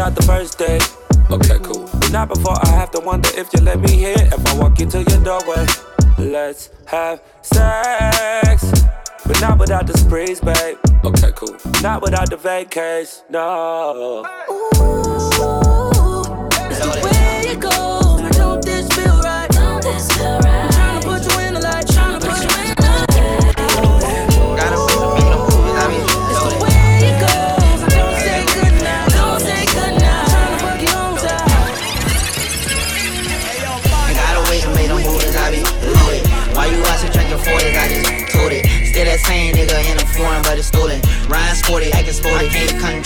But 0.00 0.06
not 0.06 0.14
the 0.14 0.22
first 0.22 0.56
day. 0.56 0.78
Okay, 1.30 1.58
cool. 1.62 1.86
But 2.00 2.10
not 2.10 2.28
before 2.30 2.56
I 2.64 2.70
have 2.70 2.90
to 2.92 3.00
wonder 3.00 3.28
if 3.34 3.52
you 3.52 3.60
let 3.60 3.80
me 3.80 3.98
hit. 3.98 4.32
If 4.32 4.46
I 4.46 4.54
walk 4.54 4.80
into 4.80 5.02
your 5.02 5.22
doorway. 5.22 5.66
Let's 6.16 6.70
have 6.86 7.20
sex. 7.42 8.64
But 9.26 9.38
not 9.42 9.58
without 9.58 9.86
the 9.86 9.98
sprees, 9.98 10.40
babe. 10.40 10.78
Okay, 11.04 11.32
cool. 11.34 11.54
Not 11.82 12.00
without 12.00 12.30
the 12.30 12.38
vacays. 12.38 13.24
No. 13.28 14.24
Ooh, 14.48 14.70
It's 16.70 16.80
the 16.80 16.90
way 17.04 17.52
it 17.52 17.60
goes. 17.60 18.36
Don't 18.38 18.64
this 18.64 18.88
feel 18.94 19.20
right? 19.20 19.50
Don't 19.50 19.82
this 19.82 20.10
feel 20.16 20.38
right? 20.38 20.59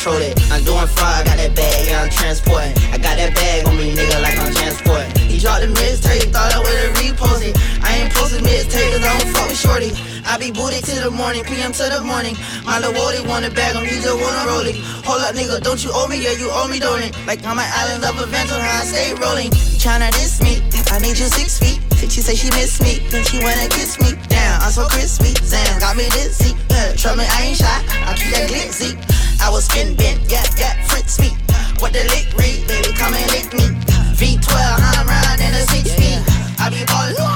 Control 0.05 0.21
it. 0.21 0.37
I'm 0.53 0.61
doing 0.69 0.85
fraud, 0.85 1.17
I 1.17 1.25
got 1.25 1.37
that 1.41 1.57
bag, 1.57 1.89
yeah, 1.89 2.05
I'm 2.05 2.13
transporting. 2.13 2.77
I 2.93 3.01
got 3.01 3.17
that 3.17 3.33
bag 3.33 3.65
on 3.65 3.73
me, 3.81 3.97
nigga, 3.97 4.21
like 4.21 4.37
I'm 4.37 4.53
transporting. 4.53 5.09
He 5.25 5.41
dropped 5.41 5.65
the 5.65 5.73
mixtape, 5.73 6.29
thought 6.29 6.53
I 6.53 6.61
would've 6.61 6.93
reposted. 7.01 7.57
I 7.81 8.05
ain't 8.05 8.13
posted 8.13 8.45
mixtape, 8.45 8.85
cause 8.93 9.01
I 9.01 9.09
don't 9.17 9.33
fuck 9.33 9.49
with 9.49 9.57
shorty. 9.57 9.97
I 10.29 10.37
be 10.37 10.53
booty 10.53 10.85
till 10.85 11.01
the 11.01 11.09
morning, 11.09 11.41
PM 11.49 11.73
to 11.73 11.89
the 11.89 12.05
morning. 12.05 12.37
My 12.69 12.85
little 12.85 12.93
Wody 13.01 13.25
want 13.25 13.49
a 13.49 13.51
bag, 13.51 13.81
on 13.81 13.89
he 13.89 13.97
just 13.97 14.13
wanna 14.13 14.45
roll 14.45 14.69
it. 14.69 14.77
Hold 15.09 15.25
up, 15.25 15.33
nigga, 15.33 15.65
don't 15.65 15.81
you 15.81 15.89
owe 15.97 16.05
me? 16.05 16.21
Yeah, 16.21 16.37
you 16.37 16.53
owe 16.53 16.69
me, 16.69 16.77
don't 16.77 17.01
it? 17.01 17.17
Like 17.25 17.41
I'm 17.49 17.57
an 17.57 17.65
island 17.65 18.05
of 18.05 18.21
adventure, 18.21 18.61
how 18.61 18.85
I 18.85 18.85
stay 18.85 19.17
rolling. 19.17 19.57
Tryna 19.81 20.13
diss 20.21 20.45
me, 20.45 20.61
I 20.93 21.01
need 21.01 21.17
you 21.17 21.33
six 21.33 21.57
feet. 21.57 21.81
She 22.13 22.21
say 22.21 22.37
she 22.37 22.53
miss 22.53 22.77
me, 22.85 23.01
then 23.09 23.25
she 23.25 23.41
wanna 23.41 23.73
kiss 23.73 23.97
me. 24.05 24.13
Damn, 24.29 24.61
I'm 24.61 24.71
so 24.71 24.85
crispy. 24.85 25.33
Zan 25.41 25.81
got 25.81 25.97
me 25.97 26.05
dizzy. 26.13 26.53
Yeah, 26.69 26.93
trust 26.93 27.17
me, 27.17 27.25
I 27.25 27.49
ain't 27.49 27.57
shy. 27.57 27.73
I 28.05 28.13
keep 28.13 28.29
that 28.37 28.53
glitzy. 28.53 29.24
I 29.45 29.51
was 29.51 29.67
spin 29.67 29.95
bent, 29.95 30.21
yeah, 30.33 30.43
yeah, 30.57 30.83
Fritz 30.87 31.21
me. 31.21 31.29
What 31.79 31.93
the 31.93 32.03
lick 32.09 32.33
read, 32.33 32.67
baby, 32.67 32.95
come 32.97 33.13
and 33.13 33.31
lick 33.31 33.53
me. 33.53 33.77
V12, 34.17 34.57
I'm 34.57 35.07
riding 35.07 35.53
a 35.53 35.61
six 35.69 35.91
speed. 35.91 36.25
I 36.59 36.71
be 36.71 36.83
ballin'. 36.87 37.35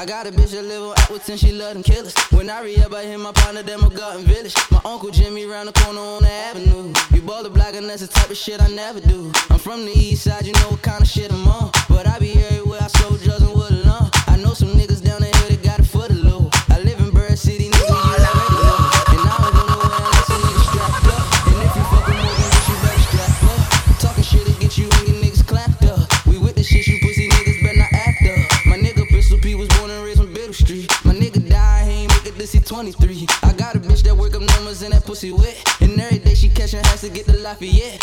I 0.00 0.06
got 0.06 0.26
a 0.26 0.30
bitch 0.30 0.52
that 0.52 0.64
live 0.64 0.82
on 0.82 0.99
Atwoodson, 1.20 1.38
she 1.38 1.52
love 1.52 1.74
them 1.74 1.82
killers. 1.82 2.14
When 2.30 2.48
I 2.50 2.62
re 2.62 2.76
up, 2.78 2.92
I 2.92 3.04
hit 3.04 3.18
my 3.18 3.32
partner, 3.32 3.62
them 3.62 3.84
a 3.84 3.90
garden 3.90 4.24
village. 4.24 4.54
My 4.70 4.80
uncle 4.84 5.10
Jimmy 5.10 5.44
round 5.44 5.68
the 5.68 5.72
corner 5.72 6.00
on 6.00 6.22
the 6.22 6.30
avenue. 6.30 6.92
You 7.12 7.22
ball 7.22 7.42
the 7.42 7.50
block, 7.50 7.74
and 7.74 7.88
that's 7.88 8.02
the 8.02 8.08
type 8.08 8.30
of 8.30 8.36
shit 8.36 8.60
I 8.60 8.68
never 8.68 9.00
do. 9.00 9.30
I'm 9.50 9.58
from 9.58 9.84
the 9.84 9.92
east 9.92 10.24
side, 10.24 10.46
you 10.46 10.52
know 10.54 10.70
what 10.70 10.82
kind 10.82 11.02
of 11.02 11.08
shit 11.08 11.30
I'm 11.30 11.46
on. 11.46 11.70
But 11.88 12.06
I 12.06 12.18
be 12.18 12.32
everywhere, 12.32 12.80
I 12.82 12.86
sold 12.86 13.20
drugs 13.20 13.42
and 13.42 13.54
wood 13.54 13.72
alone. 13.72 14.10
I 14.28 14.36
know 14.36 14.54
some 14.54 14.70
niggas 14.70 15.04
down 15.04 15.20
the 15.20 15.30
pussy. 35.20 35.84
And 35.84 36.00
every 36.00 36.18
day 36.18 36.34
she 36.34 36.48
catching 36.48 36.82
has 36.84 37.00
to 37.02 37.10
get 37.10 37.26
the 37.26 37.38
Lafayette. 37.38 37.99